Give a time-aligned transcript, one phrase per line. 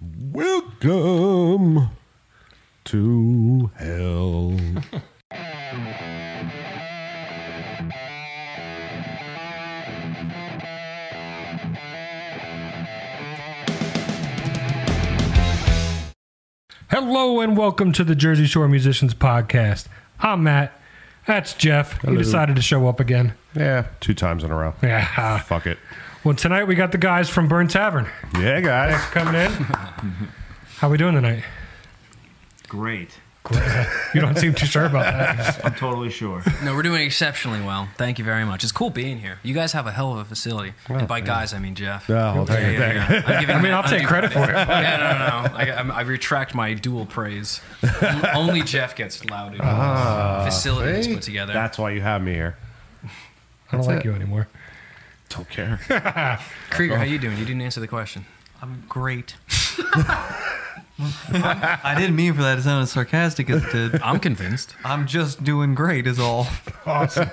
[0.00, 1.88] Welcome
[2.84, 4.52] to hell.
[16.90, 19.88] Hello and welcome to the Jersey Shore Musicians Podcast.
[20.20, 20.72] I'm Matt.
[21.26, 22.00] That's Jeff.
[22.02, 23.34] He decided to show up again.
[23.54, 24.74] yeah, two times in a row.
[24.82, 25.38] Yeah.
[25.40, 25.78] Fuck it.
[26.26, 29.00] Well, tonight we got the guys from Burn Tavern Yeah, guys.
[29.12, 29.52] coming in.
[30.78, 31.44] How we doing tonight?
[32.66, 33.10] Great.
[33.44, 33.86] Great.
[34.12, 35.60] You don't seem too sure about that.
[35.64, 36.42] I'm totally sure.
[36.64, 37.86] No, we're doing exceptionally well.
[37.96, 38.64] Thank you very much.
[38.64, 39.38] It's cool being here.
[39.44, 40.72] You guys have a hell of a facility.
[40.88, 42.10] and by guys, I mean Jeff.
[42.10, 43.16] Oh, well, thank you, thank you.
[43.32, 44.48] I'm giving I mean, that- I'll I'm take giving- credit for it.
[44.48, 45.56] Yeah, no, no, no.
[45.56, 47.60] I, I'm- I retract my dual praise.
[48.34, 49.60] Only Jeff gets lauded.
[49.62, 51.14] Ah, facility that's see?
[51.14, 51.52] put together.
[51.52, 52.56] That's why you have me here.
[53.70, 54.48] I don't like you anymore.
[55.28, 55.80] Don't care.
[56.70, 57.36] Krieger, how you doing?
[57.38, 58.26] You didn't answer the question.
[58.62, 59.34] I'm great.
[60.98, 64.02] I didn't mean for that to sound as sarcastic as it did.
[64.04, 64.74] I'm convinced.
[64.84, 66.46] I'm just doing great, is all.
[66.86, 67.28] Awesome.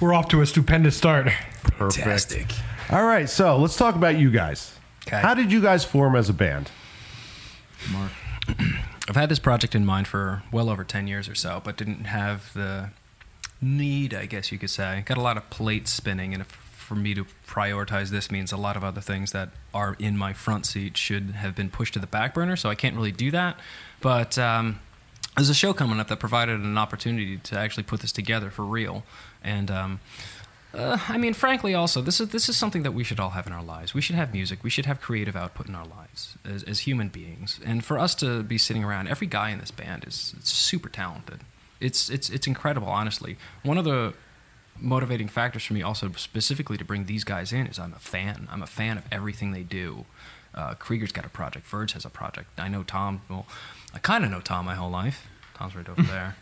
[0.00, 1.28] We're off to a stupendous start.
[1.62, 2.60] Perfect.
[2.90, 4.74] All right, so let's talk about you guys.
[5.06, 5.20] Okay.
[5.20, 6.70] How did you guys form as a band?
[7.92, 8.10] Mark.
[9.08, 12.04] I've had this project in mind for well over 10 years or so, but didn't
[12.04, 12.90] have the
[13.60, 15.02] need, I guess you could say.
[15.06, 18.56] Got a lot of plates spinning, and if, for me to prioritize this means a
[18.56, 22.00] lot of other things that are in my front seat should have been pushed to
[22.00, 23.58] the back burner, so I can't really do that.
[24.00, 24.80] But um,
[25.36, 28.64] there's a show coming up that provided an opportunity to actually put this together for
[28.64, 29.04] real.
[29.42, 30.00] And um,
[30.74, 33.46] uh, I mean, frankly, also this is this is something that we should all have
[33.46, 33.94] in our lives.
[33.94, 34.62] We should have music.
[34.62, 37.60] We should have creative output in our lives as, as human beings.
[37.64, 41.40] And for us to be sitting around, every guy in this band is super talented.
[41.80, 43.36] It's it's it's incredible, honestly.
[43.62, 44.14] One of the
[44.78, 48.48] motivating factors for me, also specifically to bring these guys in, is I'm a fan.
[48.50, 50.06] I'm a fan of everything they do.
[50.54, 51.66] Uh, Krieger's got a project.
[51.66, 52.48] Verge has a project.
[52.58, 53.22] I know Tom.
[53.28, 53.46] Well,
[53.94, 55.28] I kind of know Tom my whole life.
[55.54, 56.36] Tom's right over there.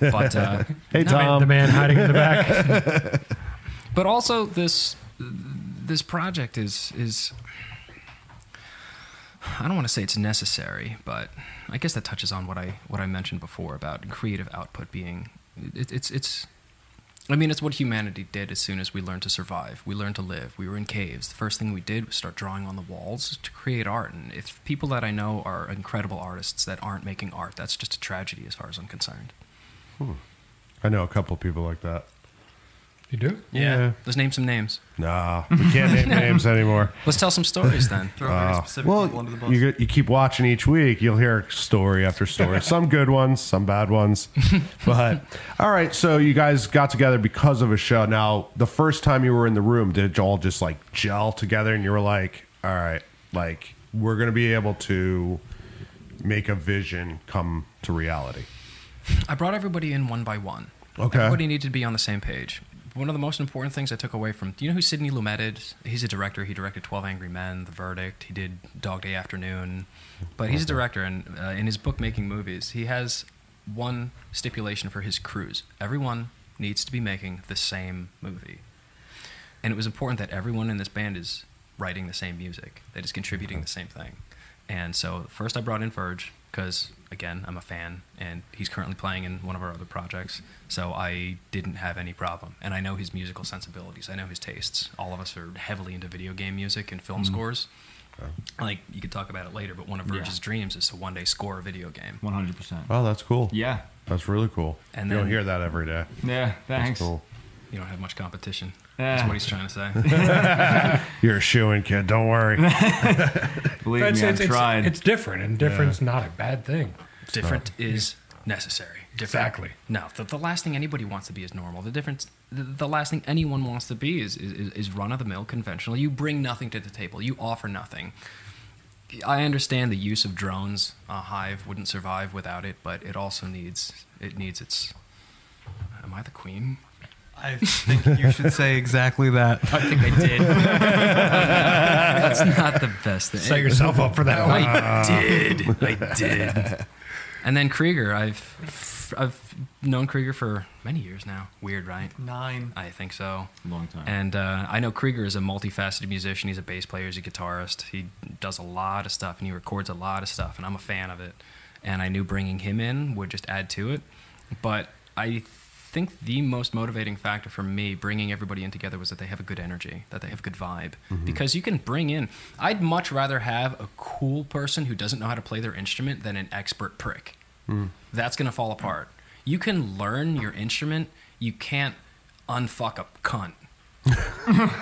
[0.12, 1.40] but uh, Hey, no, Tom.
[1.40, 3.22] The man hiding in the back.
[3.94, 7.32] but also this this project is is
[9.42, 11.30] I don't want to say it's necessary, but
[11.68, 15.30] I guess that touches on what I what I mentioned before about creative output being
[15.56, 16.46] it, it's it's
[17.28, 19.82] I mean it's what humanity did as soon as we learned to survive.
[19.86, 20.54] We learned to live.
[20.58, 21.28] We were in caves.
[21.28, 24.12] The first thing we did was start drawing on the walls to create art.
[24.12, 27.94] And if people that I know are incredible artists that aren't making art, that's just
[27.94, 29.32] a tragedy as far as I'm concerned.
[29.98, 30.12] Hmm.
[30.82, 32.06] I know a couple people like that.
[33.10, 33.38] You do?
[33.50, 33.92] Yeah.
[34.06, 34.78] Let's name some names.
[34.96, 36.92] Nah, we can't name names anymore.
[37.06, 38.12] Let's tell some stories then.
[38.14, 39.50] Uh, Throw very specific Well, people under the bus.
[39.50, 42.60] you, you keep watching each week, you'll hear story after story.
[42.62, 44.28] some good ones, some bad ones.
[44.86, 45.22] But
[45.58, 48.04] all right, so you guys got together because of a show.
[48.06, 51.32] Now, the first time you were in the room, did you all just like gel
[51.32, 55.40] together and you were like, all right, like we're going to be able to
[56.22, 58.44] make a vision come to reality?
[59.28, 60.70] I brought everybody in one by one.
[60.98, 61.18] Okay.
[61.18, 62.60] Everybody needed to be on the same page.
[62.94, 65.10] One of the most important things I took away from do you know who Sidney
[65.10, 65.74] Lumet is?
[65.84, 66.44] He's a director.
[66.44, 68.24] He directed Twelve Angry Men, The Verdict.
[68.24, 69.86] He did Dog Day Afternoon.
[70.36, 73.24] But he's a director, and uh, in his book Making Movies, he has
[73.72, 78.58] one stipulation for his crews: everyone needs to be making the same movie.
[79.62, 81.44] And it was important that everyone in this band is
[81.78, 84.16] writing the same music, that is contributing the same thing.
[84.68, 88.94] And so first I brought in Verge because again I'm a fan, and he's currently
[88.94, 90.42] playing in one of our other projects.
[90.68, 94.08] So I didn't have any problem, and I know his musical sensibilities.
[94.08, 94.90] I know his tastes.
[94.98, 97.66] All of us are heavily into video game music and film scores.
[98.60, 100.42] Like you could talk about it later, but one of Verge's Yeah.
[100.44, 102.18] dreams is to one day score a video game.
[102.22, 102.84] 100%.
[102.90, 103.48] Oh, that's cool.
[103.52, 103.80] Yeah.
[104.06, 104.76] That's really cool.
[104.92, 106.04] And you don't hear that every day.
[106.22, 107.00] Yeah, That's thanks.
[107.00, 107.22] cool.
[107.72, 108.72] You don't have much competition.
[109.00, 109.16] Yeah.
[109.16, 111.00] That's what he's trying to say.
[111.26, 112.06] You're a shoo-in kid.
[112.06, 112.56] Don't worry.
[113.82, 114.84] Believe It's, me, it's, I've it's, tried.
[114.86, 116.94] it's different, and different's not a bad thing.
[117.32, 119.00] Different is necessary.
[119.16, 119.22] Different.
[119.22, 119.70] Exactly.
[119.88, 121.82] No, the, the last thing anybody wants to be is normal.
[121.82, 125.18] The difference, the, the last thing anyone wants to be is is, is run of
[125.18, 125.96] the mill, conventional.
[125.96, 127.22] You bring nothing to the table.
[127.22, 128.12] You offer nothing.
[129.26, 130.94] I understand the use of drones.
[131.08, 134.92] A Hive wouldn't survive without it, but it also needs it needs its.
[136.02, 136.78] Am I the queen?
[137.42, 139.60] I think you should say exactly that.
[139.72, 140.40] I think I did.
[142.30, 143.40] That's not the best thing.
[143.40, 144.62] Set yourself up for that one.
[144.62, 145.82] I did.
[145.82, 146.86] I did.
[147.42, 151.48] And then Krieger, I've I've known Krieger for many years now.
[151.60, 152.16] Weird, right?
[152.18, 152.72] Nine.
[152.76, 153.48] I think so.
[153.68, 154.04] Long time.
[154.06, 156.48] And uh, I know Krieger is a multifaceted musician.
[156.48, 157.06] He's a bass player.
[157.06, 157.82] He's a guitarist.
[157.90, 158.06] He
[158.40, 160.56] does a lot of stuff and he records a lot of stuff.
[160.58, 161.34] And I'm a fan of it.
[161.82, 164.02] And I knew bringing him in would just add to it.
[164.60, 165.42] But I
[165.90, 169.40] think the most motivating factor for me bringing everybody in together was that they have
[169.40, 170.92] a good energy, that they have good vibe.
[171.10, 171.24] Mm-hmm.
[171.24, 172.28] Because you can bring in,
[172.58, 176.22] I'd much rather have a cool person who doesn't know how to play their instrument
[176.22, 177.36] than an expert prick.
[177.68, 177.88] Mm.
[178.12, 179.08] That's going to fall apart.
[179.44, 181.08] You can learn your instrument,
[181.38, 181.96] you can't
[182.48, 183.54] unfuck a cunt.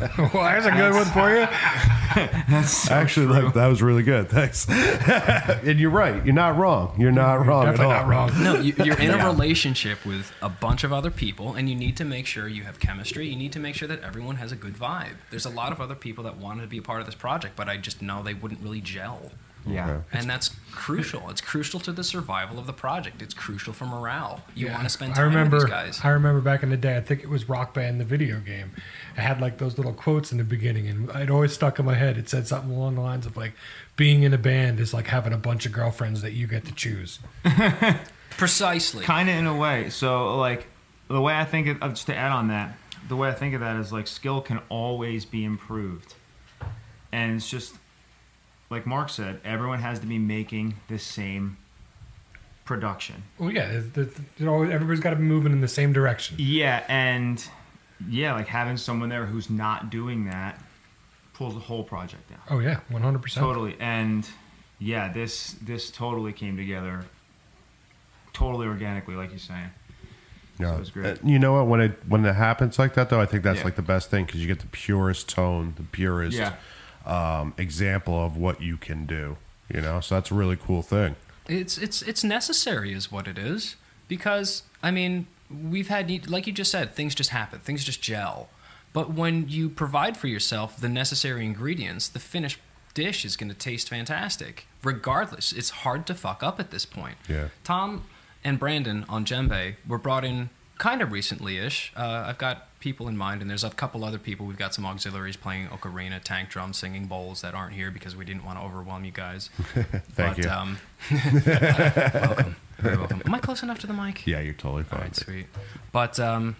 [0.18, 1.46] well, there's a good one for you.
[2.90, 4.28] Actually, like, that was really good.
[4.28, 4.66] Thanks.
[4.68, 6.24] and you're right.
[6.24, 6.94] You're not wrong.
[6.98, 7.66] You're not wrong.
[7.68, 8.00] at Definitely all.
[8.02, 8.42] not wrong.
[8.42, 11.96] No, you, you're in a relationship with a bunch of other people, and you need
[11.98, 13.28] to make sure you have chemistry.
[13.28, 15.14] You need to make sure that everyone has a good vibe.
[15.30, 17.54] There's a lot of other people that wanted to be a part of this project,
[17.54, 19.30] but I just know they wouldn't really gel.
[19.66, 19.88] Yeah.
[19.90, 20.02] Okay.
[20.12, 21.30] And that's crucial.
[21.30, 23.22] It's crucial to the survival of the project.
[23.22, 24.42] It's crucial for morale.
[24.54, 24.72] You Yeah.
[24.74, 26.00] want to spend I time remember, with these guys.
[26.04, 26.96] I remember back in the day.
[26.96, 28.72] I think it was Rock Band, the video game.
[29.16, 31.94] It had like those little quotes in the beginning, and it always stuck in my
[31.94, 32.18] head.
[32.18, 33.52] It said something along the lines of like,
[33.96, 36.72] "Being in a band is like having a bunch of girlfriends that you get to
[36.72, 37.20] choose."
[38.30, 39.04] Precisely.
[39.04, 39.90] Kind of in a way.
[39.90, 40.66] So, like,
[41.08, 42.76] the way I think of, uh, just to add on that,
[43.08, 46.14] the way I think of that is like skill can always be improved.
[47.12, 47.76] And it's just,
[48.74, 51.56] like Mark said, everyone has to be making the same
[52.64, 53.22] production.
[53.38, 56.36] Well, yeah, it's- it's- you know, everybody's got to be moving in the same direction.
[56.40, 57.46] Yeah, and
[58.08, 60.60] yeah, like having someone there who's not doing that
[61.34, 62.40] pulls the whole project down.
[62.50, 63.44] Oh yeah, one hundred percent.
[63.44, 63.76] Totally.
[63.80, 64.28] And
[64.78, 67.04] yeah, this this totally came together
[68.32, 69.70] totally organically, like you're saying.
[70.58, 70.70] Yeah.
[70.70, 71.06] So it was great.
[71.06, 71.66] Uh, You know what?
[71.66, 73.64] When it when it happens like that, though, I think that's Yeah.
[73.64, 76.54] like the best thing because you get the purest tone, the purest Yeah.
[77.06, 79.36] Um, example of what you can do.
[79.72, 81.16] You know, so that's a really cool thing.
[81.48, 83.76] It's it's it's necessary, is what it is.
[84.08, 88.48] Because I mean, we've had like you just said, things just happen, things just gel.
[88.92, 92.60] But when you provide for yourself the necessary ingredients, the finished
[92.94, 94.66] dish is going to taste fantastic.
[94.82, 97.16] Regardless, it's hard to fuck up at this point.
[97.28, 97.48] Yeah.
[97.64, 98.04] Tom
[98.44, 101.92] and Brandon on Djembe were brought in kind of recently-ish.
[101.96, 104.44] Uh, I've got people in mind, and there's a couple other people.
[104.44, 108.26] We've got some auxiliaries playing ocarina, tank drums, singing bowls that aren't here because we
[108.26, 109.48] didn't want to overwhelm you guys.
[109.56, 110.50] Thank but, you.
[110.50, 110.78] Um,
[111.10, 113.22] welcome, very welcome.
[113.24, 114.26] Am I close enough to the mic?
[114.26, 115.00] Yeah, you're totally fine.
[115.00, 115.46] right, sweet.
[115.92, 116.56] But um,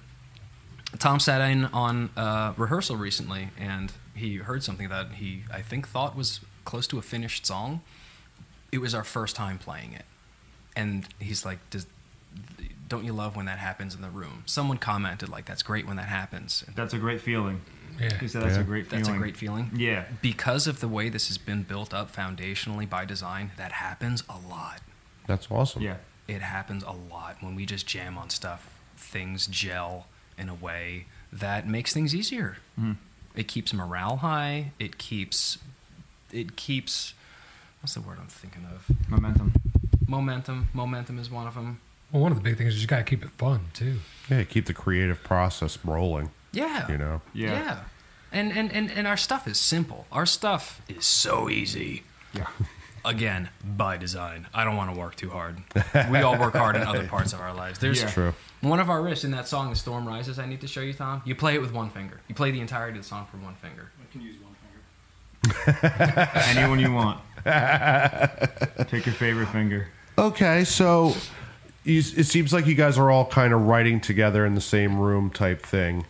[0.99, 5.87] Tom sat in on uh, rehearsal recently, and he heard something that he, I think,
[5.87, 7.83] thought was close to a finished song.
[8.73, 10.07] It was our first time playing it,
[10.75, 11.87] and he's like, "Does
[12.95, 15.97] don't you love when that happens in the room?" Someone commented like, "That's great when
[15.97, 17.61] that happens." That's a great feeling.
[18.01, 18.19] Yeah.
[18.19, 18.63] He said that's Yeah.
[18.63, 19.05] a great feeling.
[19.05, 19.71] That's a great feeling.
[19.75, 20.05] Yeah.
[20.21, 24.37] Because of the way this has been built up foundationally by design, that happens a
[24.39, 24.81] lot.
[25.27, 25.83] That's awesome.
[25.83, 25.97] Yeah.
[26.27, 28.71] it happens a lot when we just jam on stuff.
[28.97, 30.07] Things gel
[30.39, 32.57] in a way that makes things easier.
[32.81, 32.97] Mhm.
[33.35, 34.73] It keeps morale high.
[34.79, 35.59] It keeps
[36.33, 37.13] it keeps
[37.83, 38.87] what's the word I'm thinking of?
[39.09, 39.53] Momentum.
[40.09, 40.69] Momentum.
[40.73, 41.79] Momentum is one of them.
[42.15, 43.99] Well, one of the big things is you got to keep it fun too.
[44.31, 46.31] Yeah, keep the creative process rolling.
[46.53, 46.89] Yeah.
[46.89, 47.23] You know.
[47.33, 47.81] Yeah.
[48.31, 50.07] And, and and and our stuff is simple.
[50.13, 52.05] Our stuff is so easy.
[52.33, 52.47] Yeah.
[53.05, 54.47] Again, by design.
[54.55, 55.57] I don't want to work too hard.
[56.09, 57.81] We all work hard in other parts of our lives.
[57.81, 58.11] There's Yeah.
[58.11, 58.35] True.
[58.61, 60.93] One of our riffs in that song, "The Storm Rises," I need to show you,
[60.95, 61.21] Tom.
[61.25, 62.21] You play it with one finger.
[62.29, 63.91] You play the entirety of the song from one finger.
[64.01, 64.55] I can use one
[65.43, 66.31] finger.
[66.47, 67.21] Anyone you want.
[68.89, 69.89] Take your favorite finger.
[70.17, 71.15] Okay, so
[71.85, 74.99] you, it seems like you guys are all kind of writing together in the same
[74.99, 76.07] room type thing.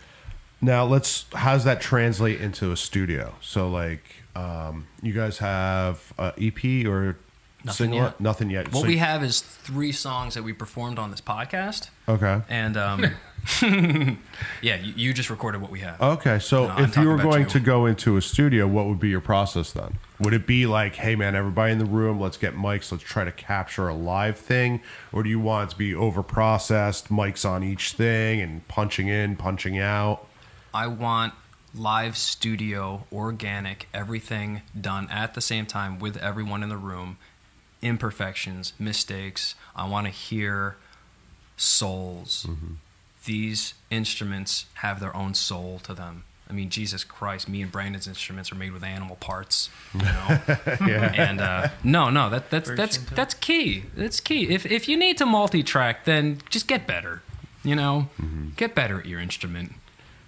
[0.60, 3.34] Now, let's how's that translate into a studio?
[3.40, 7.18] So, like, um, you guys have a EP or
[7.64, 7.98] Nothing single?
[8.00, 8.20] yet.
[8.20, 8.72] Nothing yet.
[8.72, 12.42] What So- we have is three songs that we performed on this podcast, okay.
[12.48, 13.06] and um,
[14.62, 16.00] yeah, you, you just recorded what we have.
[16.00, 17.48] Okay, so No, I'm if you talking were about going you.
[17.50, 19.98] to go into a studio, what would be your process then?
[20.20, 23.24] Would it be like, hey man, everybody in the room, let's get mics, let's try
[23.24, 24.80] to capture a live thing?
[25.12, 29.08] Or do you want it to be over processed, mics on each thing and punching
[29.08, 30.26] in, punching out?
[30.72, 31.34] I want
[31.74, 37.16] live studio, organic, everything done at the same time with everyone in the room.
[37.84, 39.54] Imperfections, mistakes.
[39.76, 40.76] I want to hear
[41.56, 42.46] souls.
[43.26, 46.24] These instruments have their own soul to them.
[46.48, 50.40] I mean, Jesus Christ, me and Brandon's instruments are made with animal parts, you know.
[50.86, 51.12] Yeah.
[51.16, 53.14] and uh, no, no, that that's Very that's Shinto.
[53.14, 53.84] that's key.
[53.96, 54.48] That's key.
[54.50, 57.22] If if you need to multi-track, then just get better.
[57.62, 58.08] You know,
[58.56, 59.72] get better at your instrument.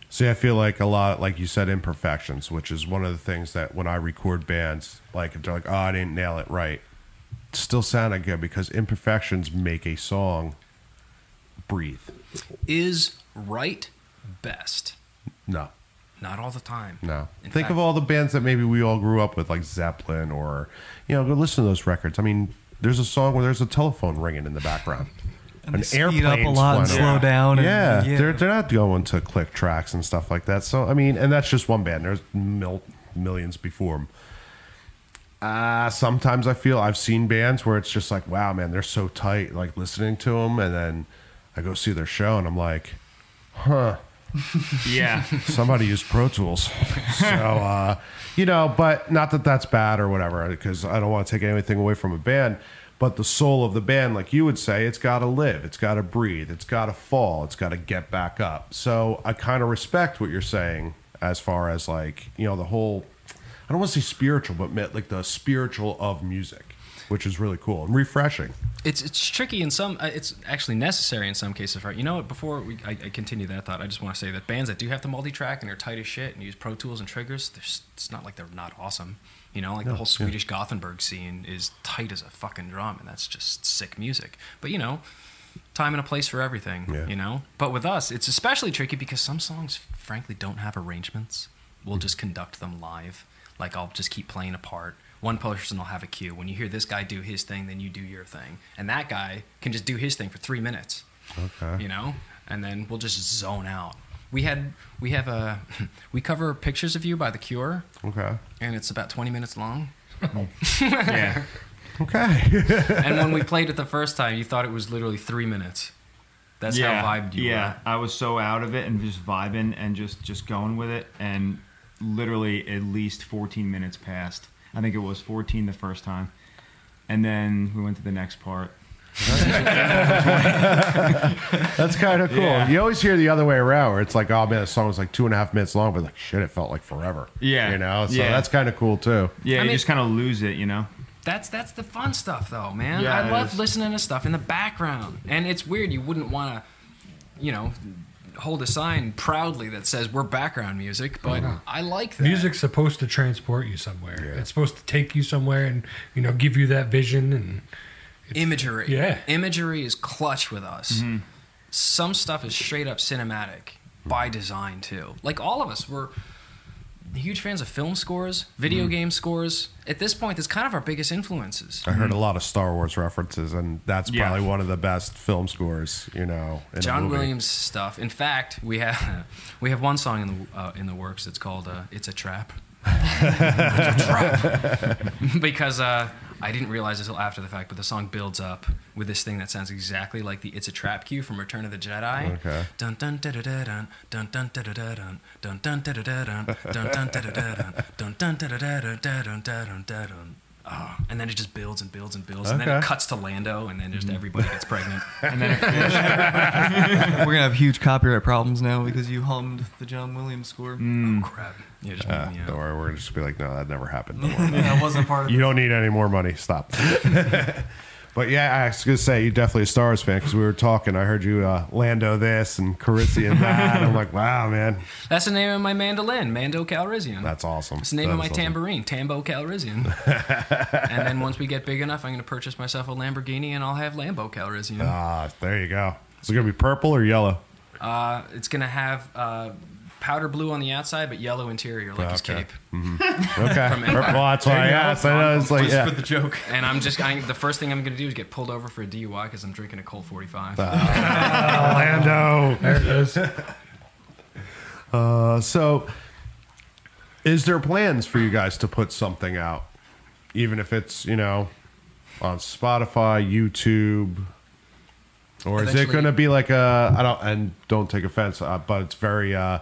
[0.08, 3.18] See, I feel like a lot, like you said, imperfections, which is one of the
[3.18, 6.48] things that when I record bands, like if they're like, oh, I didn't nail it
[6.50, 6.80] right, it
[7.58, 10.54] still sounded good because imperfections make a song
[11.68, 12.00] breathe.
[12.66, 13.88] Is right
[14.42, 14.94] best.
[15.46, 15.68] No,
[16.20, 16.98] Not all the time.
[17.02, 17.28] no.
[17.44, 19.62] In Think fact- of all the bands that maybe we all grew up with, like
[19.64, 20.68] Zeppelin, or
[21.08, 22.18] you know, go listen to those records.
[22.18, 25.08] I mean, there's a song where there's a telephone ringing in the background.
[25.64, 27.58] And an they speed up a lot and slow down.
[27.58, 28.18] and- Yeah, yeah.
[28.18, 30.62] they're they're not going to click tracks and stuff like that.
[30.62, 32.04] So I mean, and that's just one band.
[32.04, 32.82] There's mil-
[33.16, 34.08] millions before them.
[35.42, 39.08] Uh, sometimes I feel I've seen bands where it's just like, wow, man, they're so
[39.08, 39.54] tight.
[39.54, 41.06] Like listening to them, and then
[41.56, 42.94] I go see their show, and I'm like,
[43.52, 43.96] huh.
[44.88, 45.22] Yeah.
[45.22, 46.68] somebody used Pro Tools.
[47.16, 47.96] So, uh,
[48.36, 51.42] you know, but not that that's bad or whatever, because I don't want to take
[51.42, 52.58] anything away from a band.
[52.98, 55.76] But the soul of the band, like you would say, it's got to live, it's
[55.78, 58.74] got to breathe, it's got to fall, it's got to get back up.
[58.74, 62.64] So I kind of respect what you're saying as far as like, you know, the
[62.64, 63.04] whole,
[63.68, 66.74] I don't want to say spiritual, but like the spiritual of music,
[67.08, 68.52] which is really cool and refreshing.
[68.84, 69.98] It's it's tricky in some.
[70.00, 71.96] Uh, it's actually necessary in some cases, right?
[71.96, 72.28] You know what?
[72.28, 74.78] Before we, I, I continue that thought, I just want to say that bands that
[74.78, 77.48] do have to multi-track and are tight as shit and use Pro Tools and triggers,
[77.48, 79.16] there's, it's not like they're not awesome.
[79.52, 83.08] You know, like the whole Swedish Gothenburg scene is tight as a fucking drum, and
[83.08, 84.38] that's just sick music.
[84.60, 85.00] But you know,
[85.74, 86.86] time and a place for everything.
[86.92, 87.08] Yeah.
[87.08, 91.48] You know, but with us, it's especially tricky because some songs, frankly, don't have arrangements.
[91.84, 93.24] We'll just conduct them live.
[93.58, 94.96] Like I'll just keep playing a part.
[95.20, 96.34] One person will have a cue.
[96.34, 99.08] When you hear this guy do his thing, then you do your thing, and that
[99.08, 101.04] guy can just do his thing for three minutes.
[101.38, 101.82] Okay.
[101.82, 102.14] You know,
[102.46, 103.96] and then we'll just zone out.
[104.30, 105.60] We had we have a
[106.12, 108.36] we cover pictures of you by The Cure, Okay.
[108.60, 109.88] and it's about twenty minutes long.
[110.80, 111.42] Yeah.
[111.98, 112.42] Okay.
[112.94, 115.92] and when we played it the first time, you thought it was literally three minutes.
[116.60, 117.00] That's yeah.
[117.00, 117.50] how vibed you yeah.
[117.50, 117.56] were.
[117.56, 120.90] Yeah, I was so out of it and just vibing and just just going with
[120.90, 121.58] it and
[122.00, 124.46] literally at least 14 minutes passed.
[124.74, 126.32] I think it was 14 the first time.
[127.08, 128.72] And then we went to the next part.
[131.76, 132.38] That's kind of cool.
[132.42, 132.68] Yeah.
[132.68, 134.98] You always hear the other way around, where it's like, oh man, the song was
[134.98, 137.28] like two and a half minutes long, but like shit, it felt like forever.
[137.40, 137.70] Yeah.
[137.72, 138.06] you know.
[138.08, 138.30] So Yeah.
[138.30, 139.30] that's kind of cool too.
[139.44, 140.86] Yeah, I you mean- just kind of lose it, you know?
[141.24, 143.02] That's that's the fun stuff, though, man.
[143.02, 143.58] Yeah, I love is.
[143.58, 145.92] listening to stuff in the background, and it's weird.
[145.92, 146.62] You wouldn't want to,
[147.44, 147.72] you know,
[148.38, 152.22] hold a sign proudly that says we're background music, but oh, I like that.
[152.22, 154.34] Music's supposed to transport you somewhere.
[154.36, 157.62] It's supposed to take you somewhere and you know give you that vision and
[158.34, 158.86] imagery.
[158.88, 159.18] Yeah.
[159.26, 161.00] imagery is clutch with us.
[161.00, 161.18] Mm-hmm.
[161.70, 165.14] Some stuff is straight up cinematic by design too.
[165.22, 166.08] Like all of us, we're
[167.18, 169.68] huge fans of film scores, video game scores.
[169.86, 171.82] At this point, it's kind of our biggest influences.
[171.86, 174.26] I heard a lot of Star Wars references, and that's Yeah.
[174.28, 176.08] probably one of the best film scores.
[176.14, 177.18] You know, in a John movie.
[177.18, 177.98] Williams stuff.
[177.98, 179.26] In fact, we have
[179.60, 181.26] we have one song in the uh, in the works.
[181.26, 182.52] It's called uh, "It's a Trap."
[182.86, 185.12] it's a trap.
[185.40, 186.08] because uh,
[186.40, 189.38] I didn't realize until after the fact, but the song builds up with this thing
[189.38, 192.34] that sounds exactly like the "It's a Trap" cue from Return of the Jedi.
[192.34, 192.64] Okay.
[192.78, 195.92] Dun dun da da da dun dun dun da da da dun dun dun da
[195.92, 198.98] da da dun dun dun da da da dun dun dun da da da dun
[199.00, 200.36] da dun da dun da dun.
[200.68, 202.86] Oh, and then it just builds and builds and builds, and then it Okay.
[202.86, 205.00] cuts to Lando, and then just everybody gets pregnant.
[205.22, 205.94] And then it finished.
[207.26, 210.76] We're gonna have huge copyright problems now because you hummed the John Williams score.
[210.76, 211.22] Mm.
[211.22, 211.54] Oh crap!
[211.82, 213.86] Yeah, just Uh, made me don't worry, we're gonna just be like, no, that never
[213.86, 214.20] happened.
[214.22, 214.50] Don't worry.
[214.60, 216.34] that wasn't part of you don't need any more money.
[216.34, 216.72] Stop.
[218.16, 220.96] But yeah, I was gonna say you're definitely a Stars fan because we were talking.
[220.96, 223.82] I heard you uh, Lando this and Calrissian that.
[223.82, 224.80] I'm like, wow, man,
[225.10, 227.22] That's the name of my mandolin, Mando Calrissian.
[227.22, 227.80] that's awesome.
[227.80, 228.36] It's the name That of my awesome.
[228.36, 229.84] tambourine, Tambo Calrissian.
[230.90, 233.62] and then once we get big enough, I'm going to purchase myself a Lamborghini and
[233.62, 234.80] I'll have Lambo Calrissian.
[234.82, 235.94] Ah, there you go.
[236.22, 237.36] Is it gonna be purple or yellow?
[237.78, 239.50] Uh, it's going to have uh,
[240.00, 242.44] powder blue on the outside, but yellow interior, like his Okay.
[242.44, 242.52] cape.
[243.38, 244.12] Okay, From purple.
[244.14, 245.04] Well, that's why I asked.
[245.04, 245.84] I know it's like, just yeah.
[245.86, 246.38] for the joke.
[246.50, 248.68] And I'm just, I, the first thing I'm going to do is get pulled over
[248.68, 250.58] for a DUI because I'm drinking a Colt 45.
[250.58, 252.56] Lando.
[252.60, 253.18] there it is.
[254.92, 255.86] Uh, so,
[257.24, 259.64] is there plans for you guys to put something out,
[260.32, 261.48] even if it's you know
[262.22, 264.24] on Spotify, YouTube,
[265.44, 268.58] or is it going to be like a I don't and don't take offense, uh,
[268.58, 269.58] but it's very uh,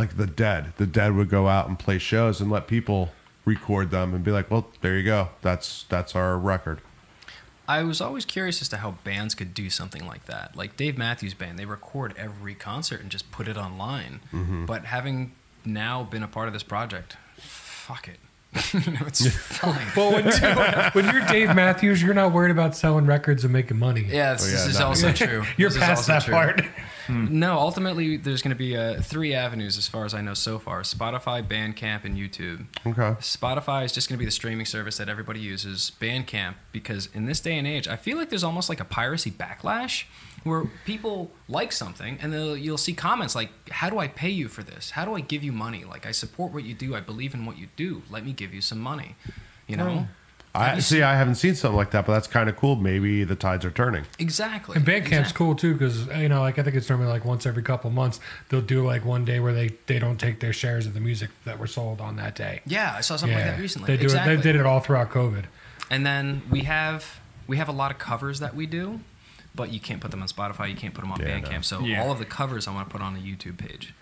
[0.00, 0.72] like the Dead.
[0.78, 3.10] The Dead would go out and play shows and let people
[3.44, 5.28] record them and be like, well, there you go.
[5.42, 6.80] That's that's our record.
[7.68, 10.56] I was always curious as to how bands could do something like that.
[10.56, 14.20] Like Dave Matthews Band, they record every concert and just put it online.
[14.32, 14.64] Mm-hmm.
[14.64, 15.32] But having
[15.64, 18.18] now been a part of this project, fuck it.
[18.74, 19.86] you it's fine.
[19.96, 20.24] Well, when,
[20.92, 24.02] when you're Dave Matthews, you're not worried about selling records and making money.
[24.08, 25.44] Yeah, this, Oh, yeah, this is that- also true.
[25.56, 26.34] You're This is past also that true.
[26.34, 26.64] part.
[27.08, 30.60] No, ultimately, there's going to be uh, three avenues as far as I know so
[30.60, 32.66] far Spotify, Bandcamp, and YouTube.
[32.86, 33.18] Okay.
[33.20, 35.90] Spotify is just going to be the streaming service that everybody uses.
[36.00, 39.30] Bandcamp, because in this day and age, I feel like there's almost like a piracy
[39.32, 40.04] backlash
[40.44, 44.48] where people like something and they'll, you'll see comments like, How do I pay you
[44.48, 44.90] for this?
[44.90, 45.84] How do I give you money?
[45.84, 46.94] Like, I support what you do.
[46.94, 48.02] I believe in what you do.
[48.10, 49.16] Let me give you some money.
[49.66, 50.06] You know?
[50.52, 51.02] I see.
[51.02, 52.74] I haven't seen something like that, but that's kind of cool.
[52.74, 54.04] Maybe the tides are turning.
[54.18, 54.76] Exactly.
[54.76, 55.32] And Bandcamp's Exactly.
[55.34, 58.18] cool too because you know, like I think it's normally like once every couple months
[58.48, 61.30] they'll do like one day where they they don't take their shares of the music
[61.44, 62.62] that were sold on that day.
[62.66, 63.86] Yeah, I saw something like that recently.
[63.86, 64.32] They do exactly.
[64.32, 64.36] it.
[64.38, 65.44] They did it all throughout COVID.
[65.88, 69.00] And then we have we have a lot of covers that we do,
[69.60, 70.70] but you can't put them on Spotify.
[70.70, 71.52] You can't put them on Yeah, Bandcamp.
[71.52, 71.60] no.
[71.60, 72.02] So Yeah.
[72.02, 73.92] all of the covers I want to put on a YouTube page.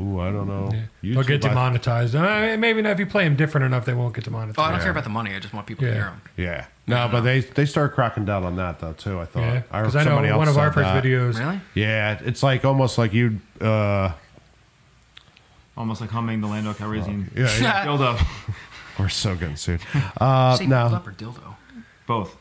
[0.00, 0.70] Ooh, I don't know.
[1.02, 1.14] Yeah.
[1.14, 2.14] They'll get YouTube, I- demonetized.
[2.14, 4.58] Uh, maybe not if you play them different enough, they won't get demonetized.
[4.58, 4.82] Oh, I don't Yeah.
[4.84, 5.34] care about the money.
[5.34, 5.90] I just want people Yeah.
[5.90, 6.20] to hear them.
[6.36, 6.64] Yeah.
[6.86, 9.20] No, but they they start cracking down on that though too.
[9.20, 9.40] I thought.
[9.40, 11.04] Yeah, I because I, know else one of our said first that.
[11.04, 11.38] videos.
[11.38, 11.60] Really?
[11.74, 13.40] Yeah, it's like almost like you.
[13.60, 14.12] Uh,
[15.76, 17.86] Almost like humming the Lando Calrissian yeah, yeah.
[17.86, 18.18] dildo.
[18.98, 19.80] we're so getting sued.
[20.20, 20.86] Uh, Say no.
[20.86, 21.54] up or dildo.
[22.06, 22.36] Both.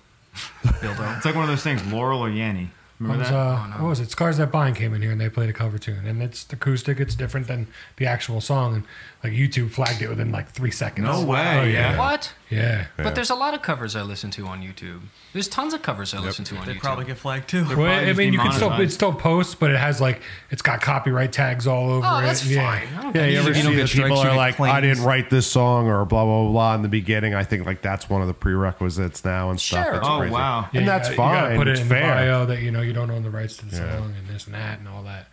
[1.17, 2.70] It's like one of those things, Laurel or Yanny.
[3.00, 3.38] What Remember was, that?
[3.38, 3.84] uh, Oh, no.
[3.84, 4.10] what was it?
[4.10, 7.00] Scars That Bind came in here and they played a cover tune, and it's acoustic.
[7.00, 8.84] It's different than the actual song, and
[9.24, 11.06] like YouTube flagged it within like three seconds.
[11.08, 11.98] No way, Oh, yeah.
[11.98, 12.34] What?
[12.50, 12.88] Yeah.
[12.96, 15.01] But there's a lot of covers I listen to on YouTube.
[15.34, 16.80] There's tons of covers I listen to on They YouTube.
[16.80, 17.66] probably get flagged too.
[17.75, 18.92] Well, I mean, you can still demonetized.
[18.92, 22.22] it still posts, but it has like it's got copyright tags all over oh, it.
[22.24, 22.62] that's yeah.
[22.80, 22.88] fine.
[22.98, 24.74] I don't Yeah, you ever If you don't see get people strikes, are get like,
[24.74, 27.36] I didn't write this song or blah blah blah in the beginning.
[27.36, 29.84] I think like that's one of the prerequisites now and stuff.
[29.86, 29.94] Sure.
[29.96, 30.34] That's Oh, crazy.
[30.34, 30.62] wow.
[30.62, 31.58] Yeah, and you that's gotta- You gotta fine.
[31.58, 32.16] put it it's in fair.
[32.16, 33.98] bio that you know you don't own the rights to the Yeah.
[34.00, 35.27] song and this and that and all that.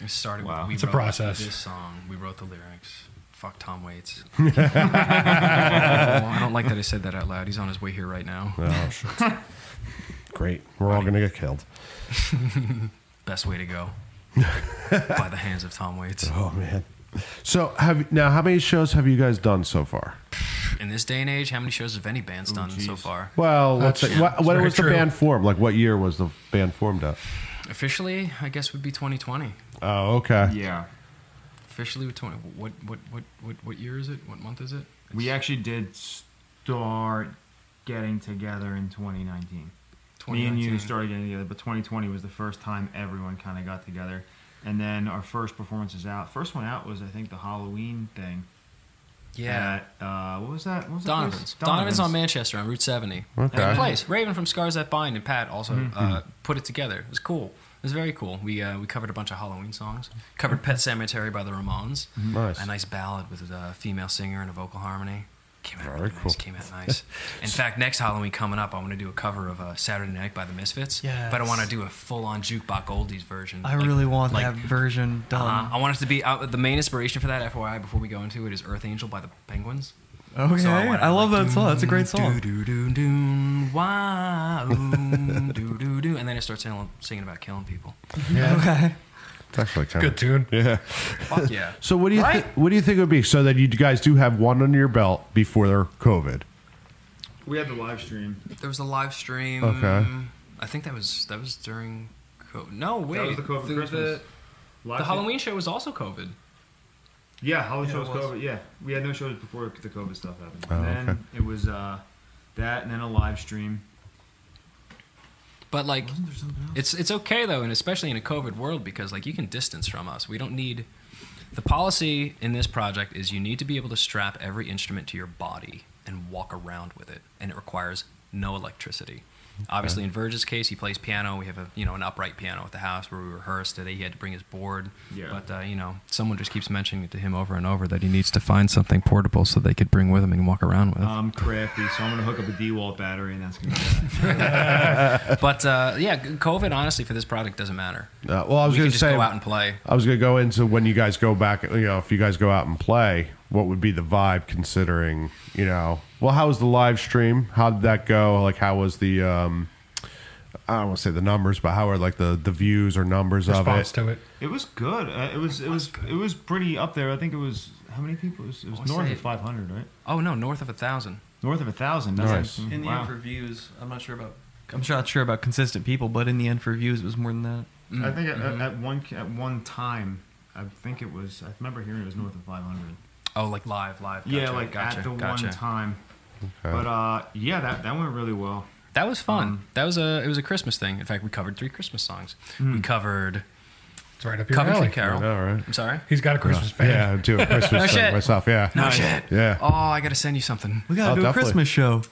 [0.00, 0.60] It started Wow.
[0.62, 1.38] with we It's a process.
[1.38, 3.04] This song, we wrote the lyrics.
[3.32, 4.24] Fuck Tom Waits.
[4.38, 7.46] I don't like that I said that out loud.
[7.46, 8.54] He's on his way here right now.
[8.58, 9.32] Oh shit.
[10.34, 10.62] Great.
[10.78, 11.64] We're all gonna get killed.
[13.24, 13.90] Best way to go.
[14.90, 16.28] By the hands of Tom Waits.
[16.34, 16.84] Oh man.
[17.42, 20.14] So have now how many shows have you guys done so far?
[20.80, 23.32] In this day and age, how many shows have any bands done so far?
[23.36, 24.92] Well, let's That's- say, what, that's when very was the true.
[24.92, 25.44] band formed?
[25.44, 27.16] Like what year was the band formed at?
[27.68, 29.54] Officially, I guess would be 2020.
[29.82, 30.50] Oh, okay.
[30.52, 30.84] Yeah.
[31.70, 32.36] Officially with 20.
[32.56, 34.18] What what what what what year is it?
[34.26, 34.82] What month is it?
[35.14, 37.28] We actually did start
[37.86, 39.70] getting together in 2019.
[40.28, 40.78] Me and you 2019.
[40.80, 44.24] started getting together, but 2020 was the first time everyone kind of got together.
[44.64, 46.32] And then our first performances out.
[46.32, 48.44] First one out was I think the Halloween thing.
[49.34, 49.80] Yeah.
[50.00, 50.88] At, uh, what was that?
[50.88, 51.54] What was that Donovan's.
[51.54, 53.24] Donovan's on Manchester on Route 70.
[53.38, 53.56] Okay.
[53.56, 54.08] Good place.
[54.08, 55.96] Raven from Scars That Bind and Pat also Mm-hmm.
[55.96, 56.98] uh, put it together.
[57.00, 57.46] It was cool.
[57.46, 58.40] It was very cool.
[58.42, 60.10] We uh, we covered a bunch of Halloween songs.
[60.38, 62.08] Covered Pet Sematary by the Ramones.
[62.16, 62.60] Nice.
[62.60, 65.26] A nice ballad with a female singer and a vocal harmony.
[65.68, 66.22] Came out Very really cool.
[66.24, 66.36] nice.
[66.36, 67.02] Came out nice.
[67.42, 70.12] In fact, next Halloween coming up, I want to do a cover of uh, Saturday
[70.12, 71.04] Night by the Misfits.
[71.04, 71.28] Yeah.
[71.30, 73.60] But I want to do a full-on jukebox oldies version.
[73.64, 75.42] I Like- really want like, that version done.
[75.42, 77.52] uh, I want it to be uh, the main inspiration for that.
[77.52, 79.92] FYI, before we go into it, is Earth Angel by the Penguins.
[80.38, 81.66] okay, So I, want it love like, that song.
[81.68, 82.38] That's a great song.
[82.38, 87.40] Do do do do wow do do do, and then I start singing, singing about
[87.40, 87.94] killing people.
[88.32, 88.56] Yeah.
[88.56, 88.94] Okay.
[89.50, 90.46] It's actually kind Good tune.
[90.52, 90.76] Yeah.
[90.76, 91.72] Fuck yeah!
[91.80, 92.44] So what do you Right?
[92.44, 94.60] thi- what do you think it would be so that you guys do have one
[94.62, 96.42] under your belt before their COVID?
[97.46, 98.36] We had the live stream.
[98.60, 99.64] There was a live stream.
[99.64, 100.06] Okay.
[100.60, 102.10] I think that was that was during.
[102.52, 103.90] Co- no wait, That was the COVID the, Christmas.
[103.90, 104.20] the,
[104.88, 106.28] Live the stream- Halloween show was also COVID.
[107.40, 108.24] Yeah, Halloween Yeah, show it was was.
[108.32, 108.42] COVID.
[108.42, 110.66] Yeah, we had no shows before the COVID stuff happened.
[110.70, 111.18] Oh, and then okay.
[111.36, 111.98] it was uh,
[112.56, 113.80] that, and then a live stream.
[115.70, 116.72] But like, Wasn't there something else?
[116.76, 119.86] It's it's okay though, and especially in a COVID world because like you can distance
[119.86, 120.28] from us.
[120.28, 120.84] We don't need
[121.52, 125.06] the policy in this project is you need to be able to strap every instrument
[125.08, 129.22] to your body and walk around with it, and it requires no electricity.
[129.70, 131.36] Obviously, in Verge's case, he plays piano.
[131.36, 133.94] We have a you know an upright piano at the house where we rehearse today.
[133.94, 135.28] He had to bring his board, Yeah.
[135.30, 138.02] but uh, you know someone just keeps mentioning it to him over and over that
[138.02, 140.94] he needs to find something portable so they could bring with him and walk around
[140.94, 141.02] with.
[141.04, 145.40] I'm crafty, so I'm gonna hook up a DeWalt battery, and that's gonna be that.
[145.40, 148.08] but uh, yeah, COVID honestly for this project doesn't matter.
[148.28, 149.76] Uh, well, I was we going can to just say go out and play.
[149.86, 151.62] I was going to go into when you guys go back.
[151.62, 154.46] You know, if you guys go out and play, what would be the vibe?
[154.46, 157.44] Considering you know, well, how was the live stream?
[157.52, 158.42] How did that go?
[158.42, 159.22] Like, how was the?
[159.22, 159.68] um
[160.66, 163.04] I don't want to say the numbers, but how are like the the views or
[163.04, 164.02] numbers Response of it?
[164.04, 164.18] to it.
[164.40, 165.08] It was good.
[165.08, 167.10] Uh, it was it was it was pretty up there.
[167.10, 168.44] I think it was how many people?
[168.44, 169.84] It was, it was I north say- of 500, right?
[170.06, 171.20] Oh no, north of a thousand.
[171.42, 172.16] North of a thousand.
[172.16, 172.58] Nice.
[172.58, 172.98] In the wow.
[173.00, 174.34] end for views, I'm not sure about.
[174.72, 177.32] I'm not sure about consistent people, but in the end for views, it was more
[177.32, 177.64] than that.
[178.04, 178.60] I think at, Mhm.
[178.60, 180.22] at one at one time,
[180.54, 181.42] I think it was.
[181.46, 182.96] I remember hearing it was north of 500.
[183.36, 184.26] Oh, like live, live.
[184.26, 185.44] yeah, like gotcha, at the gotcha.
[185.46, 185.96] one time.
[186.42, 186.72] Okay.
[186.76, 188.64] But uh, yeah, that that went really well.
[188.94, 189.42] That was fun.
[189.48, 190.98] Um, that was a it was a Christmas thing.
[190.98, 192.36] In fact, we covered three Christmas songs.
[192.56, 192.72] Hmm.
[192.74, 193.44] We covered
[194.16, 194.92] It's right up your Coventry alley.
[194.94, 195.22] Carol.
[195.24, 195.62] All right.
[195.66, 196.00] I'm sorry.
[196.08, 197.26] He's got a Christmas band.
[197.28, 198.12] Yeah, I'm a Christmas No thing shit.
[198.12, 198.46] myself.
[198.48, 198.70] Yeah.
[198.74, 198.94] No Nice.
[198.96, 199.24] shit.
[199.30, 199.58] Yeah.
[199.60, 200.82] Oh, I got to send you something.
[200.88, 201.32] We gotta Oh, do a.
[201.32, 202.02] Christmas show.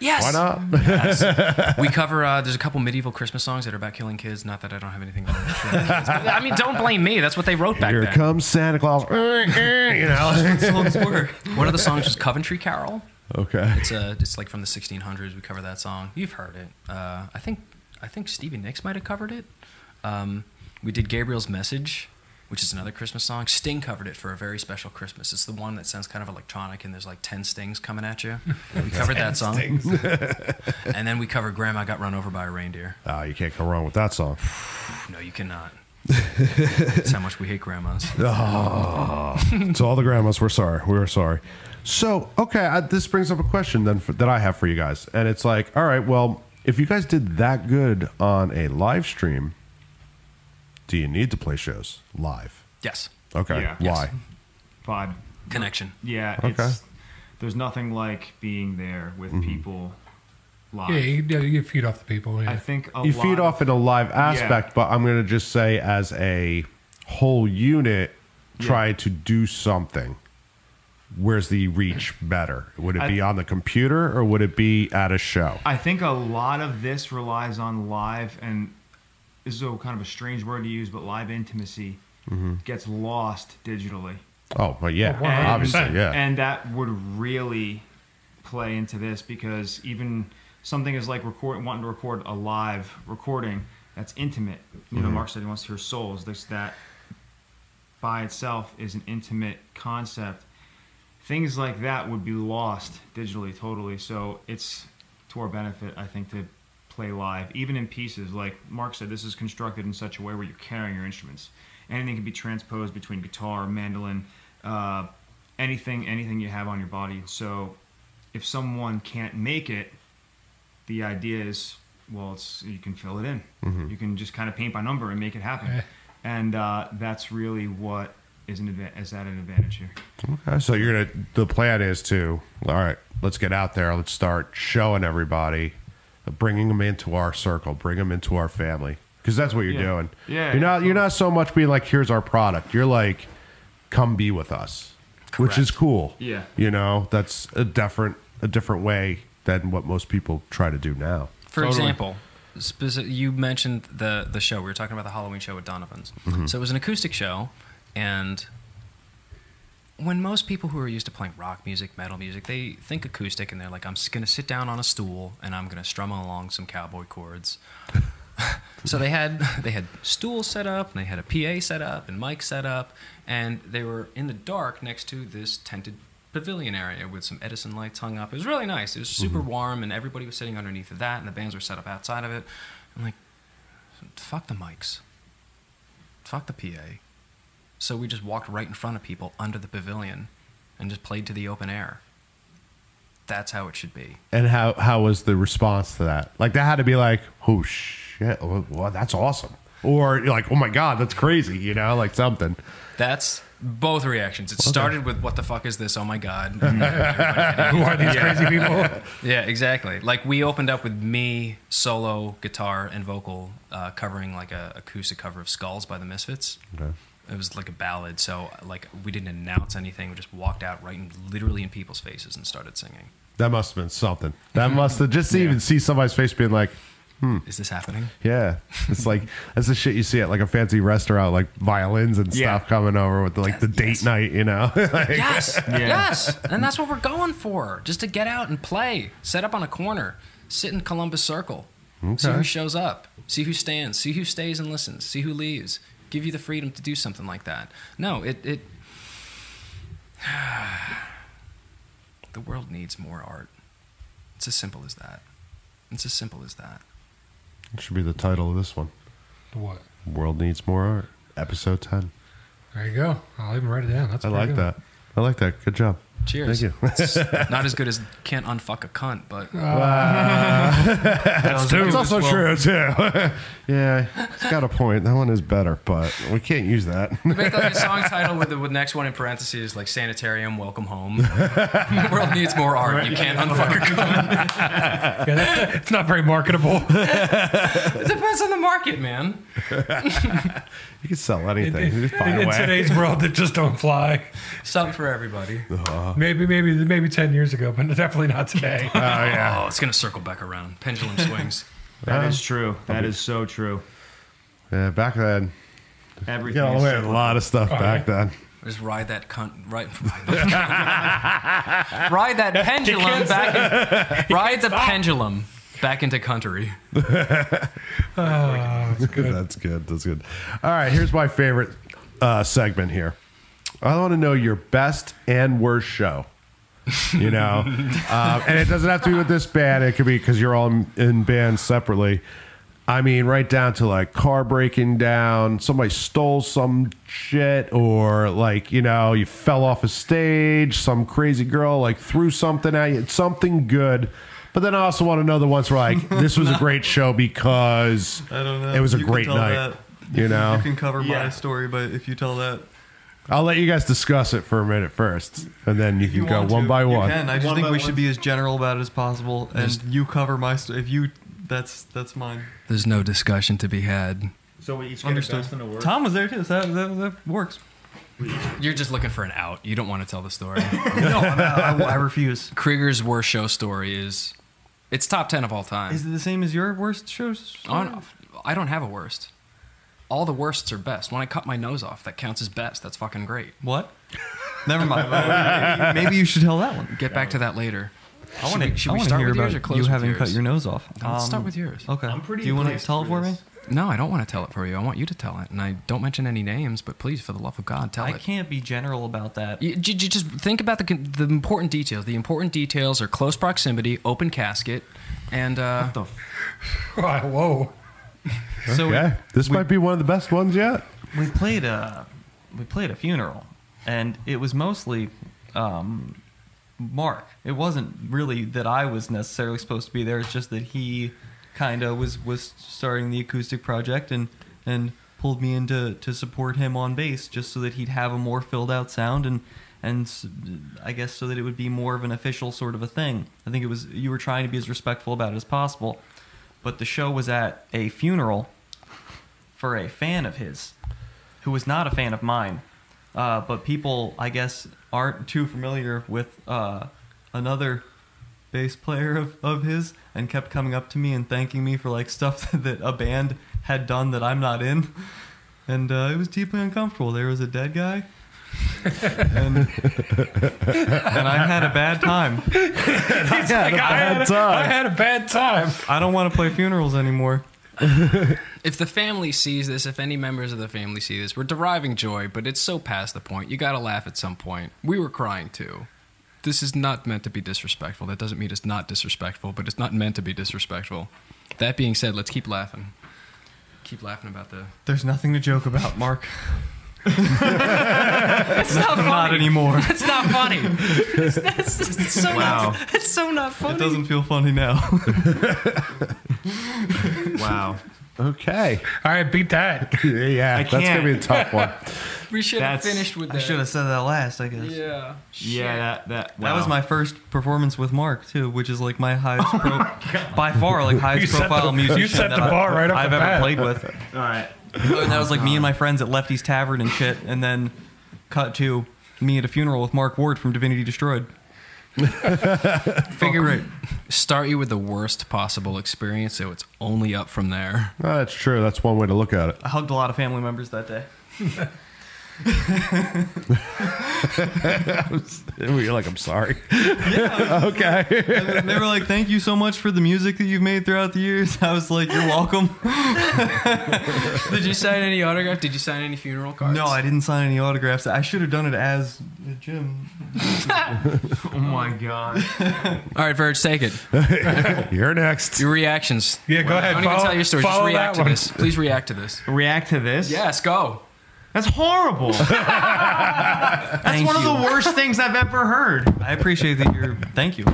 [0.00, 0.24] Yes.
[0.24, 1.78] Why not?
[1.78, 2.24] we cover.
[2.24, 4.44] Uh, there's a couple medieval Christmas songs that are about killing kids.
[4.44, 5.26] Not that I don't have anything.
[5.28, 6.08] on killing kids.
[6.08, 7.20] But, I mean, don't blame me.
[7.20, 8.14] That's what they wrote back Here then.
[8.14, 9.04] comes Santa Claus.
[9.08, 10.56] you know.
[10.58, 11.30] Songs were.
[11.54, 13.00] One of the songs was Coventry Carol.
[13.36, 13.74] Okay.
[13.78, 15.34] It's a it's like from the 1600s.
[15.34, 16.10] We cover that song.
[16.14, 16.68] You've heard it.
[16.88, 17.60] Uh, I think
[18.00, 19.44] I think Stevie Nicks might have covered it.
[20.04, 20.44] Um,
[20.82, 22.08] we did Gabriel's Message,
[22.48, 23.46] which is another Christmas song.
[23.46, 25.32] Sting covered it for a very special Christmas.
[25.32, 28.24] It's the one that sounds kind of electronic and there's like ten stings coming at
[28.24, 28.40] you.
[28.74, 29.58] we covered that song,
[30.94, 32.96] and then we covered Grandma Got Run Over by a Reindeer.
[33.06, 34.36] Ah, you can't go wrong with that song.
[35.10, 35.72] No, you cannot.
[36.06, 38.04] That's how much we hate grandmas.
[38.20, 39.36] Ah.
[39.74, 40.80] to all the grandmas, we're sorry.
[40.86, 41.40] We're sorry.
[41.84, 44.76] So, okay, I, this brings up a question then for, that I have for you
[44.76, 48.68] guys, and it's like, all right, well, if you guys did that good on a
[48.68, 49.54] live stream,
[50.86, 52.64] do you need to play shows live?
[52.82, 53.76] Yes, Okay, Yeah.
[53.78, 54.10] why?
[54.86, 55.14] Vibe.
[55.50, 55.92] connection.
[56.02, 56.38] Yeah.
[56.42, 56.64] Okay.
[56.64, 56.82] It's,
[57.40, 59.48] there's nothing like being there with mm-hmm.
[59.48, 59.94] people
[60.72, 60.90] live.
[60.90, 62.42] Yeah, you, yeah, you feed off the people.
[62.42, 62.50] Yeah.
[62.50, 65.22] I think a You lot feed of- off in a live aspect, but I'm going
[65.22, 66.64] to just say as a
[67.06, 68.12] whole unit
[68.58, 70.16] trying to do something.
[71.16, 72.72] Where's the reach better?
[72.78, 75.58] Would it I- be on the computer or would it be at a show?
[75.66, 78.72] I think a lot of this relies on live, and
[79.44, 81.98] this is a kind of a strange word to use, but live intimacy
[82.30, 82.54] Mm-hmm.
[82.64, 84.14] gets lost digitally.
[84.56, 85.44] Oh, well, yeah, Oh, 100%.
[85.48, 86.12] obviously, yeah.
[86.12, 87.82] And that would really
[88.44, 90.26] play into this because even
[90.62, 94.60] something is like record, wanting to record a live recording that's intimate.
[94.90, 96.24] You know, Mark said he wants to hear souls.
[96.24, 96.74] This that
[98.00, 100.44] by itself is an intimate concept.
[101.24, 103.98] Things like that would be lost digitally totally.
[103.98, 104.86] So it's
[105.30, 106.46] to our benefit, I think, to
[106.88, 108.32] play live, even in pieces.
[108.32, 111.50] Like Mark said, this is constructed in such a way where you're carrying your instruments.
[111.90, 114.24] Anything can be transposed between guitar, mandolin,
[114.64, 115.06] uh,
[115.58, 117.22] anything, anything you have on your body.
[117.26, 117.76] So
[118.34, 119.92] if someone can't make it,
[120.92, 121.76] the idea is,
[122.12, 123.42] well, it's you can fill it in.
[123.90, 125.68] You can just kind of paint by number and make it happen.
[125.68, 125.82] Yeah.
[126.24, 128.14] And uh, that's really what
[128.46, 129.90] is an adva- is at an advantage here.
[130.46, 131.24] Okay, so you're gonna.
[131.34, 132.40] The plan is to.
[132.66, 133.94] All right, let's get out there.
[133.96, 135.72] Let's start showing everybody,
[136.38, 139.82] bringing them into our circle, bring them into our family, because that's what you're Yeah.
[139.94, 140.10] doing.
[140.28, 140.82] Yeah, you're not.
[140.82, 143.26] You're not so much being like, "Here's our product." You're like,
[143.90, 144.92] "Come be with us,"
[145.38, 146.14] which is cool.
[146.18, 146.42] Yeah.
[146.56, 150.94] you know, that's a different a different way than what most people try to do
[150.94, 151.28] now.
[151.48, 151.82] For Totally.
[151.82, 152.16] example,
[152.56, 154.58] speci- you mentioned the the show.
[154.58, 156.12] We were talking about the Halloween show with Donovan's.
[156.24, 156.46] Mm-hmm.
[156.46, 157.50] So it was an acoustic show,
[157.94, 158.46] and
[159.98, 163.52] when most people who are used to playing rock music, metal music, they think acoustic,
[163.52, 166.10] and they're like, "I'm just gonna sit down on a stool and I'm gonna strum
[166.10, 167.58] along some cowboy chords."
[168.84, 172.08] so they had they had stools set up, and they had a PA set up,
[172.08, 172.92] and mic set up,
[173.26, 175.94] and they were in the dark next to this tented
[176.32, 178.32] pavilion area with some Edison lights hung up.
[178.32, 178.96] It was really nice.
[178.96, 179.48] It was super mm-hmm.
[179.48, 182.24] warm, and everybody was sitting underneath of that, and the bands were set up outside
[182.24, 182.44] of it.
[182.96, 183.14] I'm like,
[184.16, 185.00] fuck the mics,
[186.24, 186.98] fuck the PA.
[187.78, 190.28] So we just walked right in front of people under the pavilion,
[190.78, 192.00] and just played to the open air.
[193.26, 194.16] That's how it should be.
[194.32, 196.32] And how how was the response to that?
[196.38, 200.68] Like that had to be like, "Oh shit, well, that's awesome," or like, "Oh my
[200.68, 202.56] god, that's crazy," you know, like something.
[202.96, 204.52] That's both reactions.
[204.52, 205.96] It started with "What the fuck is this?
[205.96, 206.52] Oh my god!"
[207.72, 208.86] Who are these crazy people?
[209.22, 210.00] Yeah, exactly.
[210.00, 215.18] Like we opened up with me solo guitar and vocal uh, covering like a acoustic
[215.18, 216.58] cover of Skulls by the Misfits.
[216.74, 216.92] Okay.
[217.30, 220.10] It was like a ballad, so like we didn't announce anything.
[220.10, 223.10] We just walked out right in, literally in people's faces and started singing.
[223.38, 224.32] That must have been something.
[224.54, 226.70] That must have just to even see somebody's face being like,
[227.22, 227.38] Hmm.
[227.46, 228.08] Is this happening?
[228.24, 228.56] yeah,
[228.88, 229.22] it's like
[229.54, 232.58] that's the shit you see at like a fancy restaurant, like violins and Yeah.
[232.58, 234.72] stuff coming over with like the date night, you know.
[234.76, 235.78] Like, Yes, Yeah.
[235.78, 237.80] yes, and that's what we're going for.
[237.84, 240.16] Just to get out and play, set up on a corner,
[240.48, 241.66] sit in Columbus Circle,
[242.16, 245.78] see who shows up, see who stands, see who stays and listens, see who leaves.
[246.10, 247.70] Give you the freedom to do something like that.
[247.98, 248.60] No, it it.
[252.32, 253.48] the world needs more art.
[254.36, 255.22] It's as simple as that.
[255.92, 256.80] It's as simple as that.
[257.74, 258.90] It should be the title of this one.
[259.54, 259.78] What?
[260.06, 261.06] World needs more art.
[261.36, 262.10] Episode ten.
[262.74, 263.16] There you go.
[263.38, 264.10] I'll even write it down.
[264.10, 264.56] That's I like good.
[264.56, 264.76] that.
[265.16, 265.62] I like that.
[265.64, 265.98] Good job.
[266.26, 266.60] Cheers.
[266.60, 266.88] Thank you.
[266.98, 267.16] It's
[267.50, 271.84] not as good as can't unfuck a cunt, but That's two.
[271.86, 272.70] It's also true too.
[273.68, 275.04] yeah, it's got a point.
[275.04, 277.24] That one is better, but we can't use that.
[277.24, 280.84] Make like a song title with the with next one in parentheses like sanitarium, welcome
[280.86, 281.18] home.
[281.18, 283.06] the world needs more art.
[283.06, 284.56] You can't unfuck a cunt.
[285.26, 286.82] Yeah, that- it's not very marketable.
[286.88, 289.44] It depends on the market, man.
[291.02, 291.92] You can sell anything.
[291.92, 294.22] in, You just in today's world, that just don't fly.
[294.62, 295.60] Something for everybody.
[295.68, 296.14] Uh-huh.
[296.16, 298.88] Maybe, maybe, maybe ten years ago, but definitely not today.
[298.94, 299.62] Oh yeah.
[299.62, 300.78] Oh, it's gonna circle back around.
[300.80, 301.64] Pendulum swings.
[302.04, 302.76] That is true.
[302.86, 303.82] That is so true.
[304.70, 304.90] Yeah.
[304.90, 305.52] Back then,
[306.20, 306.62] you Everything.
[306.62, 308.14] got is away so- with a lot of stuff Oh, back yeah.
[308.26, 308.30] then.
[308.64, 314.30] Just ride that cunt, ride, ride that, ride that pendulum back.
[314.30, 315.44] In, ride the pendulum
[315.82, 316.72] back into country.
[316.92, 317.66] That's
[319.06, 319.34] good.
[319.34, 319.86] That's good.
[319.86, 320.22] That's good.
[320.62, 321.70] All right, here's my favorite
[322.22, 323.14] uh, segment here.
[323.82, 326.24] I want to know your best and worst show.
[327.12, 329.84] You know, um, and it doesn't have to be with this band.
[329.84, 332.22] It could be because you're all in, in bands separately.
[332.88, 338.72] I mean, right down to like car breaking down, somebody stole some shit, or like,
[338.72, 343.06] you know, you fell off a stage, some crazy girl like threw something at you,
[343.06, 344.10] something good.
[344.52, 346.84] But then I also want to know the ones where like, this was a great
[346.84, 348.74] show because I don't know.
[348.74, 349.54] it was a You can great tell night.
[349.54, 349.76] that.
[350.14, 351.24] You know, You can cover Yeah.
[351.24, 352.60] my story, but if you tell that,
[353.30, 356.26] I'll let you guys discuss it for a minute first, and then you can you
[356.26, 357.08] go want one to, by you one.
[357.08, 357.30] can.
[357.30, 357.86] I just One think by we one.
[357.86, 360.80] should be as general about it as possible, and Just- you cover my story.
[360.80, 361.10] If you,
[361.46, 362.42] that's that's mine.
[362.68, 364.30] There's no discussion to be had.
[364.60, 365.36] So we each get Understood.
[365.36, 365.82] a best and a worst.
[365.86, 367.58] Tom was there too, so that, that, that works.
[368.60, 369.64] You're just looking for an out.
[369.64, 370.60] You don't want to tell the story.
[370.96, 372.50] no, I, I, I refuse.
[372.54, 374.34] Krieger's worst show story is
[374.92, 375.92] it's top 10 of all time.
[375.92, 377.56] Is it the same as your worst shows?
[377.68, 378.00] On,
[378.44, 379.30] I don't have a worst.
[380.08, 381.10] All the worsts are best.
[381.10, 382.82] When I cut my nose off, that counts as best.
[382.82, 383.54] That's fucking great.
[383.62, 383.90] What?
[384.68, 385.10] Never mind.
[385.10, 386.96] maybe, maybe you should tell that one.
[387.00, 387.90] Get back to that later.
[388.42, 388.76] I want to.
[388.76, 390.10] should I we want to start hear with yours about or close you with having
[390.10, 390.18] yours?
[390.18, 390.86] cut your nose off.
[391.02, 391.84] Let's start Um, with yours.
[391.88, 392.06] Okay.
[392.06, 393.30] I'm pretty Do you want to pleased tell it for for me?
[393.32, 393.42] this.
[393.70, 394.74] No, I don't want to tell it for you.
[394.76, 395.50] I want you to tell it.
[395.50, 398.10] And I don't mention any names, but please, for the love of God, tell I
[398.10, 398.14] it.
[398.16, 399.62] I can't be general about that.
[399.62, 402.04] You, you- you just think about the the important details.
[402.04, 404.82] The important details are close proximity, open casket,
[405.30, 406.00] and uh, What the
[406.96, 407.72] f- Whoa.
[408.74, 410.84] So we- Okay, this we- might be one of the best ones yet.
[411.18, 412.06] we played a
[412.58, 413.46] we played a funeral,
[413.86, 415.08] and it was mostly
[415.54, 416.20] um,
[416.78, 417.26] Mark.
[417.44, 420.18] It wasn't really that I was necessarily supposed to be there.
[420.18, 421.12] It's just that he
[421.54, 424.28] kind of was was starting the acoustic project and
[424.64, 428.12] and pulled me in to, to support him on bass just so that he'd have
[428.12, 429.40] a more filled out sound and
[429.82, 430.08] and
[430.84, 433.26] I guess so that it would be more of an official sort of a thing.
[433.46, 435.98] I think it was you were trying to be as respectful about it as possible,
[436.62, 438.48] but the show was at a funeral
[439.54, 440.74] for a fan of his
[441.42, 442.62] who was not a fan of mine.
[443.14, 446.86] Uh, but people, I guess, aren't too familiar with uh,
[447.32, 447.84] another
[448.52, 451.90] bass player of, of his and kept coming up to me and thanking me for
[451.90, 454.92] like stuff that a band had done that I'm not in.
[455.66, 457.10] And uh, it was deeply uncomfortable.
[457.12, 458.04] There was a dead guy.
[458.84, 462.42] and, and I had a bad time.
[462.42, 465.70] He's like, I, had I had a bad time.
[465.88, 467.44] I don't want to play funerals anymore.
[467.80, 471.96] if the family sees this, if any members of the family see this, we're deriving
[471.96, 473.50] joy, but it's so past the point.
[473.50, 474.72] You got to laugh at some point.
[474.84, 475.86] We were crying too.
[476.42, 478.06] This is not meant to be disrespectful.
[478.08, 481.08] That doesn't mean it's not disrespectful, but it's not meant to be disrespectful.
[481.58, 482.92] That being said, let's keep laughing.
[483.84, 484.64] Keep laughing about the.
[484.84, 486.26] There's nothing to joke about, Mark.
[487.04, 487.16] It's
[488.76, 489.08] not funny.
[489.08, 489.74] Not anymore.
[489.84, 490.58] It's not funny.
[490.62, 492.70] It's, it's- it's so Wow.
[492.70, 493.74] not, it's so not funny.
[493.74, 494.80] It doesn't feel funny now.
[497.38, 497.76] Wow.
[498.20, 499.94] Okay, All right, beat that.
[500.04, 501.04] yeah, I that's gonna can't.
[501.04, 501.70] be a tough one.
[502.30, 503.36] we should have That's- finished with that.
[503.36, 504.64] I should have said that last, I guess.
[504.70, 505.14] Yeah.
[505.34, 506.68] Yeah, that that That was wow.
[506.68, 509.58] my first performance with Mark too, which is like my highest oh
[510.02, 512.50] pro- by far like You highest set profile the- musician you set that the I-
[512.50, 513.40] bar right off I've the ever bat.
[513.40, 513.84] played with.
[514.14, 514.48] All right.
[514.74, 515.78] And that was like me and my uh-huh.
[515.78, 517.70] friends at Lefty's Tavern and shit, and then
[518.30, 518.84] cut to
[519.20, 521.26] me at a funeral with Mark Ward from Divinity Destroyed.
[523.18, 523.62] Figure oh, great.
[524.08, 527.92] start you with the worst possible experience, so it's only up from there.
[528.02, 528.62] Oh, that's true.
[528.62, 529.58] That's one way to look at it.
[529.62, 531.04] I hugged a lot of family members that day.
[535.58, 536.56] You're like, I'm sorry.
[536.72, 537.60] Yeah.
[537.64, 538.04] okay.
[538.08, 541.12] And they were like, "Thank you so much for the music that you've made throughout
[541.12, 542.68] the years." I was like, "You're welcome."
[544.50, 545.60] Did you sign any autograph?
[545.60, 546.76] Did you sign any funeral cards?
[546.76, 548.06] No, I didn't sign any autographs.
[548.06, 549.20] I should have done it as
[549.60, 550.08] Jim.
[551.52, 552.42] Oh my god.
[553.16, 553.92] All right, Verge, take it.
[554.92, 555.60] You're next.
[555.60, 556.38] Your reactions.
[556.48, 556.94] Yeah, go ahead.
[556.94, 557.62] Don't even tell your story.
[557.62, 558.30] Just react to one.
[558.30, 558.48] this.
[558.50, 559.46] Please react to this.
[559.46, 560.30] React to this.
[560.30, 561.02] Yes, go.
[561.52, 562.32] That's horrible.
[562.32, 564.48] That's Thank one you.
[564.50, 566.22] of the worst things I've ever heard.
[566.22, 567.16] I appreciate that you're.
[567.34, 567.66] Thank you.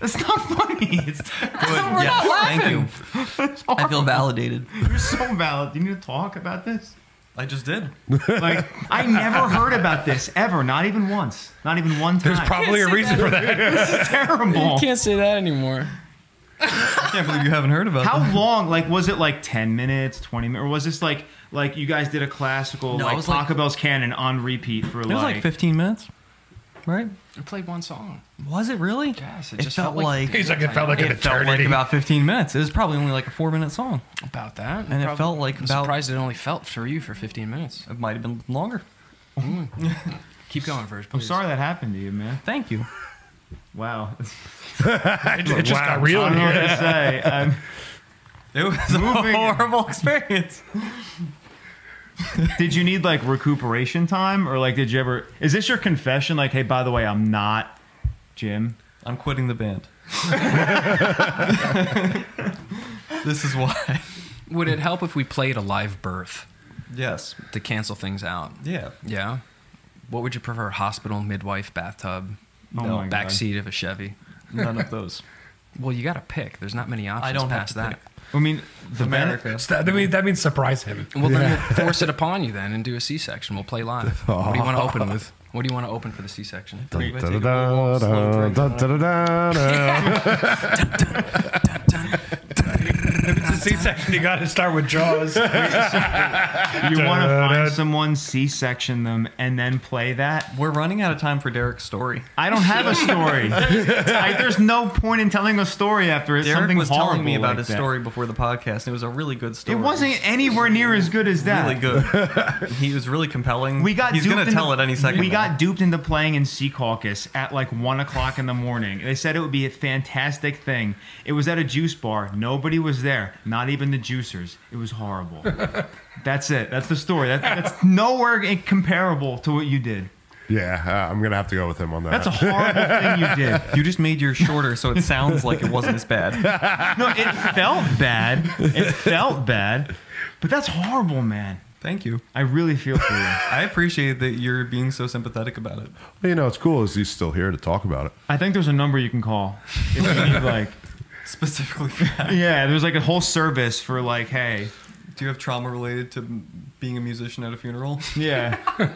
[0.00, 0.98] That's not funny.
[1.06, 1.50] It's, Good.
[1.52, 3.58] yes, thank you.
[3.68, 4.66] I feel validated.
[4.88, 5.74] you're so valid.
[5.74, 6.94] Do you need to talk about this?
[7.36, 7.90] I just did.
[8.28, 10.64] Like I never heard about this ever.
[10.64, 11.52] Not even once.
[11.64, 12.34] Not even one time.
[12.34, 13.56] There's probably a reason for that.
[13.56, 14.72] this is terrible.
[14.72, 15.86] You can't say that anymore.
[16.60, 18.34] I can't believe you haven't heard about How that.
[18.34, 18.68] long?
[18.68, 22.08] Like, was it like ten minutes, twenty minutes, or was this like like you guys
[22.08, 25.14] did a classical No, like was like- Taco Bell's Canon on repeat for like It
[25.14, 26.08] was like, like 15 minutes,
[26.86, 27.08] right?
[27.36, 28.22] I played one song.
[28.48, 29.10] Was it really?
[29.12, 31.90] Yes, it, just felt like, He's like, it felt like an it felt like about
[31.90, 32.54] 15 minutes.
[32.54, 34.00] It was probably only like a four minute song.
[34.22, 34.86] about that.
[34.90, 37.86] And it felt like I'm about- surprised it only felt for you for 15 minutes.
[37.88, 38.82] It might have been longer.
[39.38, 39.68] Mm.
[40.50, 41.06] Keep going, Verge.
[41.12, 42.40] I'm sorry that happened to you, man.
[42.44, 42.84] Thank you.
[43.74, 44.16] Wow.
[44.18, 44.26] It,
[44.86, 46.62] it just got I real don't know what here.
[46.66, 47.22] to say.
[47.24, 47.54] I'm,
[48.52, 50.62] It was Moving- a horrible experience.
[52.58, 55.26] Did you need like recuperation time, or like did you ever?
[55.40, 56.36] Is this your confession?
[56.36, 57.78] Like, hey, by the way, I'm not
[58.34, 58.76] Jim.
[59.04, 59.86] I'm quitting the band.
[63.24, 64.00] this is why.
[64.50, 66.46] Would it help if we played a live birth
[66.94, 67.34] Yes.
[67.52, 68.52] to cancel things out?
[68.64, 68.90] Yeah.
[69.04, 69.38] Yeah.
[70.08, 70.70] What would you prefer?
[70.70, 72.36] Hospital, midwife, bathtub,
[72.76, 73.10] Oh No, my god.
[73.10, 74.14] back seat of a Chevy?
[74.52, 75.22] None of those.
[75.78, 76.58] Well, you got to pick.
[76.58, 77.90] There's not many options I don't have past to that.
[77.90, 78.00] pick.
[78.32, 78.62] I mean,
[78.92, 79.58] the America.
[79.58, 81.06] So that, I mean, that means surprise him.
[81.14, 83.56] Well, then we'll force it upon you then and do a C-section.
[83.56, 84.20] We'll play live.
[84.28, 85.32] What do you want to open with?
[85.52, 86.88] What do you want to open for the C-section?
[86.90, 88.56] Take a little slow drink.
[93.22, 95.36] If it's a C-section, you got to start with Jaws.
[96.90, 100.56] You want to find someone, C-section them, and then play that?
[100.56, 102.22] We're running out of time for Derek's story.
[102.38, 103.52] I don't have a story.
[103.52, 107.34] I, there's no point in telling a story after it's Derek something was telling me
[107.34, 107.74] about like his that.
[107.74, 109.78] story before the podcast, and it was a really good story.
[109.78, 111.66] It wasn't anywhere near as good as that.
[111.66, 112.70] really good.
[112.74, 113.82] he was really compelling.
[113.82, 115.20] We got He's duped gonna into- tell it any second.
[115.20, 115.48] We now.
[115.48, 119.02] got duped into playing in Secaucus at like one o'clock in the morning.
[119.02, 120.94] They said it would be a fantastic thing.
[121.24, 122.30] It was at a juice bar.
[122.34, 124.56] Nobody was there, not even the juicers.
[124.72, 125.42] It was horrible.
[126.24, 126.70] that's it.
[126.70, 127.28] That's the story.
[127.28, 130.08] That, that's nowhere comparable to what you did.
[130.48, 132.10] Yeah, uh, I'm gonna have to go with him on that.
[132.10, 133.76] That's a horrible thing you did.
[133.76, 136.34] You just made yours shorter, so it sounds like it wasn't as bad.
[136.98, 138.50] No, it felt bad.
[138.58, 139.94] It felt bad,
[140.40, 141.60] but that's horrible, man.
[141.80, 142.20] Thank you.
[142.34, 143.24] I really feel for you.
[143.50, 145.88] I appreciate that you're being so sympathetic about it.
[146.20, 148.12] Well, you know, it's cool is he's still here to talk about it.
[148.28, 149.56] I think there's a number you can call
[149.94, 150.68] if you need like.
[151.30, 152.32] Specifically for that.
[152.32, 154.68] Yeah, there's like a whole service for like, hey,
[155.16, 156.22] Do you have trauma related to
[156.80, 158.00] being a musician at a funeral?
[158.16, 158.56] yeah,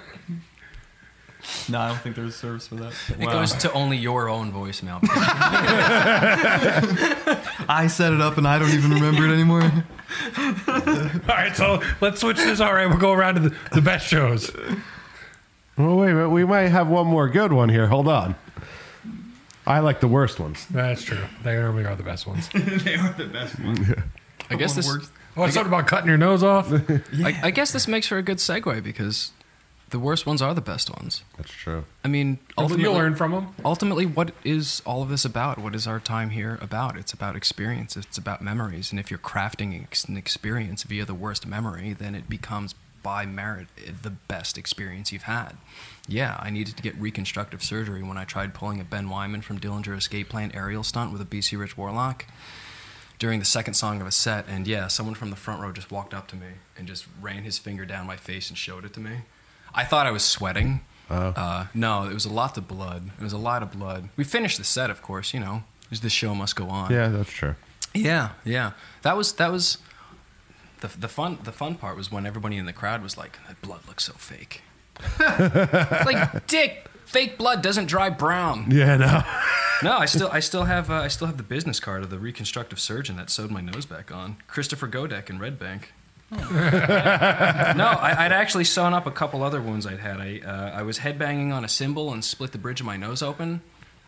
[1.68, 2.92] no, I don't think there's a service for that.
[3.11, 3.33] It Wow.
[3.35, 4.99] goes to only your own voicemail.
[7.68, 9.62] I set it up and I don't even remember it anymore.
[10.68, 12.61] All right, so let's switch this.
[12.61, 14.51] All right, we'll go around to the, the best shows.
[15.77, 17.87] Well, wait, a we might have one more good one here.
[17.88, 18.35] Hold on.
[19.66, 20.66] I like the worst ones.
[20.70, 21.24] That's true.
[21.42, 22.48] They normally are the best ones.
[22.55, 23.88] they are the best ones.
[24.50, 24.88] I guess this.
[25.37, 26.72] Oh, it's something about cutting your nose off.
[27.24, 29.33] I, I guess this makes for a good segue because
[29.90, 31.22] the worst ones are the best ones.
[31.37, 31.85] That's true.
[32.05, 33.55] I mean, ultimately, You'll ultimately, learn from them.
[33.64, 35.59] ultimately, what is all of this about?
[35.59, 36.96] What is our time here about?
[36.96, 37.96] It's about experience.
[37.96, 38.90] It's about memories.
[38.90, 43.68] And if you're crafting an experience via the worst memory, then it becomes by merit
[44.03, 45.57] the best experience you've had.
[46.07, 49.59] Yeah, I needed to get reconstructive surgery when I tried pulling a Ben Weinman from
[49.59, 52.27] Dillinger Escape Plan aerial stunt with a BC Rich Warlock
[53.19, 54.45] during the second song of a set.
[54.47, 57.43] And yeah, someone from the front row just walked up to me and just ran
[57.45, 59.21] his finger down my face and showed it to me.
[59.75, 60.81] I thought I was sweating.
[61.09, 63.11] Uh, no, it was a lot of blood.
[63.19, 64.09] It was a lot of blood.
[64.17, 65.33] We finished the set, of course.
[65.33, 66.90] You know, the show must go on.
[66.90, 67.55] Yeah, that's true.
[67.95, 68.73] yeah, yeah.
[69.03, 69.79] That was that was
[70.81, 71.38] the the fun.
[71.45, 74.14] The fun part was when everybody in the crowd was like, "That blood looks so
[74.14, 74.62] fake."
[75.20, 78.70] Like, dick, fake blood doesn't dry brown.
[78.70, 79.22] Yeah, no.
[79.83, 82.18] No, I still I still have uh, I still have the business card of the
[82.18, 85.92] reconstructive surgeon that sewed my nose back on, Christopher Godek in Red Bank.
[86.30, 90.20] no, I, I'd actually sewn up a couple other wounds I'd had.
[90.20, 93.22] I uh, I was headbanging on a cymbal and split the bridge of my nose
[93.22, 93.61] open,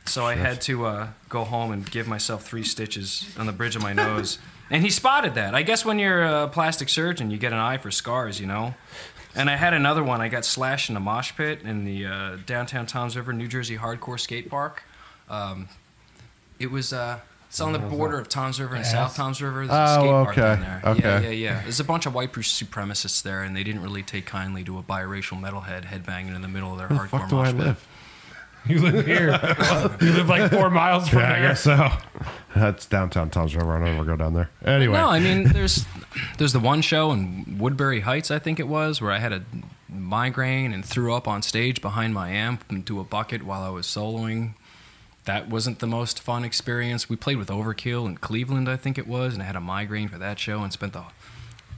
[0.06, 3.76] so I had to uh, go home and give myself three stitches on the bridge
[3.76, 4.38] of my nose.
[4.70, 5.54] And he spotted that.
[5.54, 8.74] I guess when you're a plastic surgeon, you get an eye for scars, you know.
[9.36, 10.20] And I had another one.
[10.20, 13.76] I got slashed in a mosh pit in the uh, downtown Toms River, New Jersey
[13.76, 14.82] hardcore skate park.
[15.28, 15.68] Um,
[16.58, 18.90] it was uh, it's on the border of Toms River and Ass?
[18.92, 19.66] South Toms River.
[19.66, 20.80] There's Oh, a skate park okay, down there.
[20.84, 21.24] Yeah, okay.
[21.24, 21.62] yeah, yeah.
[21.62, 24.82] There's a bunch of white supremacists there, and they didn't really take kindly to a
[24.82, 27.52] biracial metalhead headbanging in the middle of their Where the hardcore fuck do mosh I
[27.52, 27.60] pit.
[27.60, 27.86] live?
[28.68, 29.30] You live here.
[30.00, 31.48] you live like four miles from Yeah, I there.
[31.48, 31.88] guess so.
[32.54, 33.76] That's downtown Tom's River.
[33.76, 34.50] I don't ever go down there.
[34.64, 34.94] Anyway.
[34.94, 35.84] No, I mean there's
[36.38, 39.42] there's the one show in Woodbury Heights, I think it was, where I had a
[39.88, 43.86] migraine and threw up on stage behind my amp into a bucket while I was
[43.86, 44.54] soloing.
[45.26, 47.08] That wasn't the most fun experience.
[47.08, 50.08] We played with Overkill in Cleveland, I think it was, and I had a migraine
[50.08, 51.04] for that show and spent the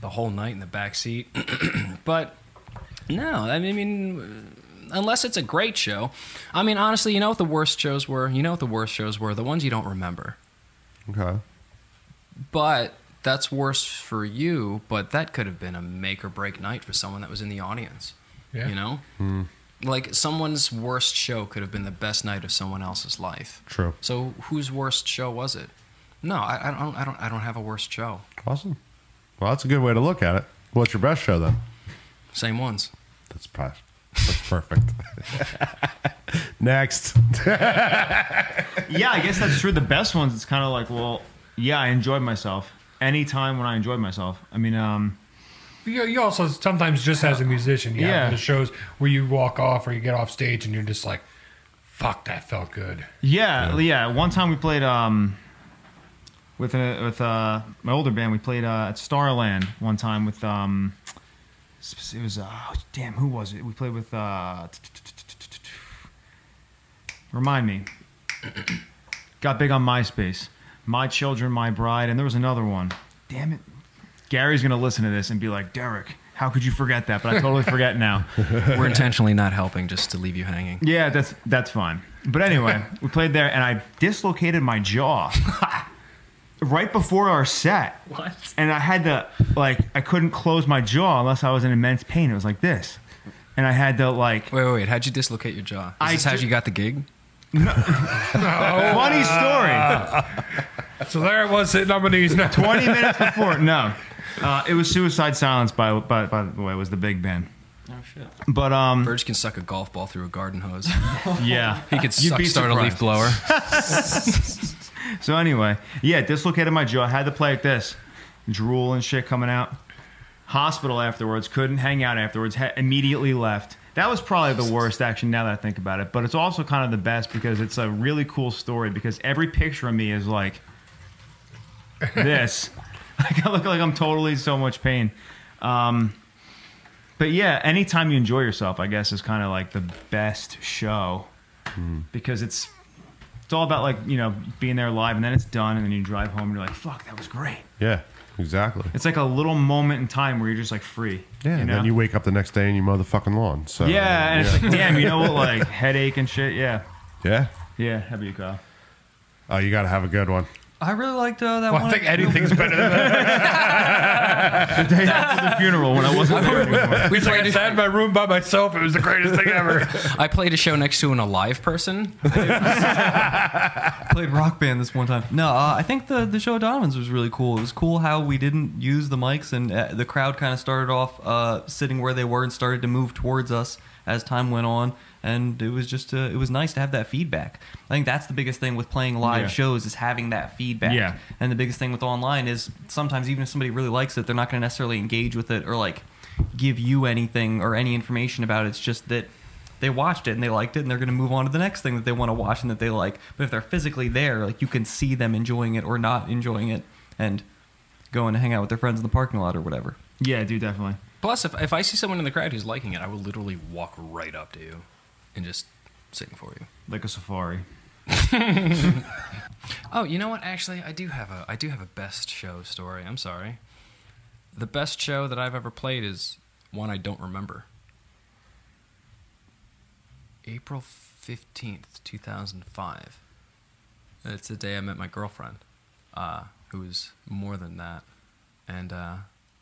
[0.01, 1.27] the whole night in the back seat.
[2.05, 2.35] but
[3.09, 4.55] no, I mean
[4.91, 6.11] unless it's a great show.
[6.53, 8.27] I mean honestly, you know what the worst shows were?
[8.29, 9.33] You know what the worst shows were?
[9.33, 10.37] The ones you don't remember
[11.09, 11.39] okay.
[12.51, 16.83] but that's worse for you but that could have been a make or break night
[16.83, 18.13] for someone that was in the audience
[18.53, 18.67] Yeah.
[18.69, 19.43] you know hmm.
[19.83, 23.93] like someone's worst show could have been the best night of someone else's life True.
[24.01, 25.69] so whose worst show was it
[26.23, 28.77] no i, I don't i don't i don't have a worst show Awesome.
[29.39, 30.43] Well, that's a good way to look at it.
[30.73, 31.57] What's your best show then?
[32.33, 32.91] same ones
[33.29, 33.77] That's probably
[34.13, 34.83] That's perfect.
[36.59, 37.17] Next.
[37.45, 39.71] yeah, I guess that's true.
[39.71, 41.21] The best ones, it's kind of like, well,
[41.55, 42.71] yeah, I enjoyed myself.
[43.01, 44.39] Anytime when I enjoyed myself.
[44.51, 45.17] I mean, um,
[45.85, 48.23] You, you also sometimes just as a musician, you Yeah.
[48.23, 51.05] have the shows where you walk off or you get off stage and you're just
[51.05, 51.21] like,
[51.83, 54.07] "Fuck, that felt good." yeah, yeah.
[54.07, 55.37] One time we played um,
[56.57, 58.31] with a, with uh, my older band.
[58.33, 60.93] We played uh, at Starland one time with um,
[61.79, 63.63] it was uh, oh, damn, who was it?
[63.63, 64.67] We played with uh,
[67.31, 67.85] remind me.
[69.41, 70.49] Got big on MySpace.
[70.85, 72.91] My Children, My Bride, and there was another one.
[73.27, 73.59] Damn it.
[74.29, 77.23] Gary's going to listen to this and be like, Derek, how could you forget that?
[77.23, 78.25] But I totally forget now.
[78.37, 80.79] We're intentionally not helping just to leave you hanging.
[80.81, 82.01] Yeah, that's that's fine.
[82.25, 85.31] But anyway, we played there and I dislocated my jaw
[86.61, 87.95] right before our set.
[88.09, 88.53] What?
[88.57, 92.03] And I had to like I couldn't close my jaw unless I was in immense
[92.03, 92.31] pain.
[92.31, 92.97] It was like this.
[93.57, 94.87] And I had to like Wait, wait, wait.
[94.87, 95.89] How'd you dislocate your jaw?
[95.89, 97.03] Is I this how ju- you got the gig?
[97.53, 97.71] No.
[97.73, 101.07] Funny story.
[101.09, 102.35] So there it was sitting on my knees.
[102.35, 102.47] Now.
[102.49, 103.57] 20 minutes before.
[103.57, 103.93] No.
[104.41, 107.47] Uh, it was Suicide Silence by, by by the way, it was the big band.
[107.91, 108.27] Oh shit.
[108.47, 110.87] But um Verge can suck a golf ball through a garden hose.
[111.41, 111.81] yeah.
[111.89, 112.99] He could You'd suck, be start a leaf surprised.
[112.99, 113.29] blower.
[115.21, 117.03] So anyway, yeah, dislocated my jaw.
[117.03, 117.95] I Had to play like this,
[118.49, 119.75] drool and shit coming out.
[120.47, 121.47] Hospital afterwards.
[121.47, 122.55] Couldn't hang out afterwards.
[122.55, 123.77] Ha- immediately left.
[123.93, 126.11] That was probably the worst action now that I think about it.
[126.11, 128.89] But it's also kind of the best because it's a really cool story.
[128.89, 130.61] Because every picture of me is like
[132.15, 132.69] this.
[133.19, 135.11] like I look like I'm totally in so much pain.
[135.61, 136.13] Um,
[137.17, 141.25] but yeah, anytime you enjoy yourself, I guess is kind of like the best show
[142.11, 142.69] because it's
[143.49, 145.91] it's all about like you know being there live and then it's done and then
[145.91, 148.01] you drive home and you're like fuck that was great Yeah,
[148.37, 148.83] exactly.
[148.93, 151.67] it's like a little moment in time where you're just like free Yeah, you and
[151.67, 151.75] know?
[151.77, 153.65] then you wake up the next day and you mow the fucking lawn.
[153.65, 156.83] So yeah and it's like damn you know what like headache and shit yeah
[157.25, 157.47] yeah.
[157.75, 158.59] yeah how about you Kyle
[159.49, 160.45] Oh, you got to have a good one.
[160.81, 161.89] I really liked uh, that Well, one.
[161.89, 164.77] I think anything's better than that.
[164.89, 167.75] the day after the funeral when I wasn't there anymore It's like I sat in
[167.75, 168.75] my room by myself.
[168.75, 169.87] It was the greatest thing ever.
[170.17, 172.13] I played a show next to an alive person.
[172.23, 172.49] played
[174.29, 175.23] rock band this one time.
[175.31, 177.57] No, uh, I think the the show at Donovan's was really cool.
[177.57, 180.59] It was cool how we didn't use the mics and uh, the crowd kind of
[180.59, 184.49] started off uh, sitting where they were and started to move towards us as time
[184.49, 184.93] went on.
[185.21, 187.59] And it was just uh, it was nice to have that feedback.
[187.89, 189.47] I think that's the biggest thing with playing live Yeah.
[189.47, 190.93] shows is having that feedback.
[190.93, 191.17] Yeah.
[191.39, 194.35] And the biggest thing with online is sometimes even if somebody really likes it, they're
[194.35, 196.03] not going to necessarily engage with it or like
[196.55, 198.69] give you anything or any information about it.
[198.69, 199.25] It's just that
[199.81, 201.57] they watched it and they liked it and they're going to move on to the
[201.59, 203.19] next thing that they want to watch and that they like.
[203.35, 206.69] But if they're physically there, like you can see them enjoying it or not enjoying
[206.69, 206.83] it
[207.17, 207.43] and
[208.13, 209.95] going to hang out with their friends in the parking lot or whatever.
[210.19, 213.01] yeah dude definitely Plus, if, if I see someone in the crowd who's liking it,
[213.01, 214.81] I will literally walk right up to you
[215.43, 215.65] just
[216.11, 216.65] sing for you.
[216.87, 217.59] like a safari
[219.91, 220.43] Oh, you know what?
[220.43, 223.03] Actually, I do have a I do have a best show story.
[223.05, 223.59] I'm sorry.
[224.55, 226.37] The best show that I've ever played is
[226.71, 227.65] one I don't remember.
[230.45, 233.19] April 15th, 2005.
[234.25, 235.57] It's the day I met my girlfriend,
[236.15, 238.03] uh, who was more than that.
[238.67, 239.15] And uh,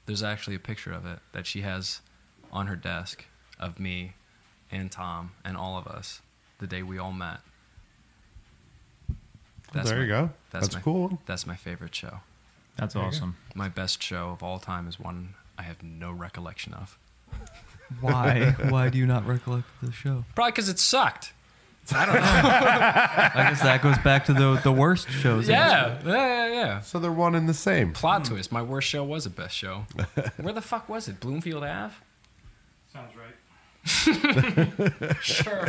[0.05, 2.01] there's actually a picture of it that she has
[2.51, 3.25] on her desk
[3.59, 4.13] of me
[4.71, 6.21] and Tom and all of us
[6.59, 7.39] the day we all met.
[9.73, 10.29] there my- you go.
[10.51, 11.19] That's, my, cool.
[11.25, 12.19] That's my favorite show.
[12.77, 16.73] that's There awesome My best show of all time is one I have no recollection
[16.73, 16.97] of.
[18.01, 18.55] Why?
[18.69, 20.25] Why do you not recollect the show?
[20.35, 21.33] Probably because it sucked.
[21.93, 22.21] I don't know.
[22.21, 25.47] I guess that goes back to the the worst shows.
[25.47, 26.79] yeah, yeah, yeah, yeah.
[26.81, 27.93] So they're one and the same.
[27.93, 29.85] Plot twist: My worst show was a best show.
[30.35, 31.21] Where the fuck was it?
[31.21, 31.93] Bloomfield Ave.
[32.91, 33.26] Sounds right.
[35.21, 35.67] Sure.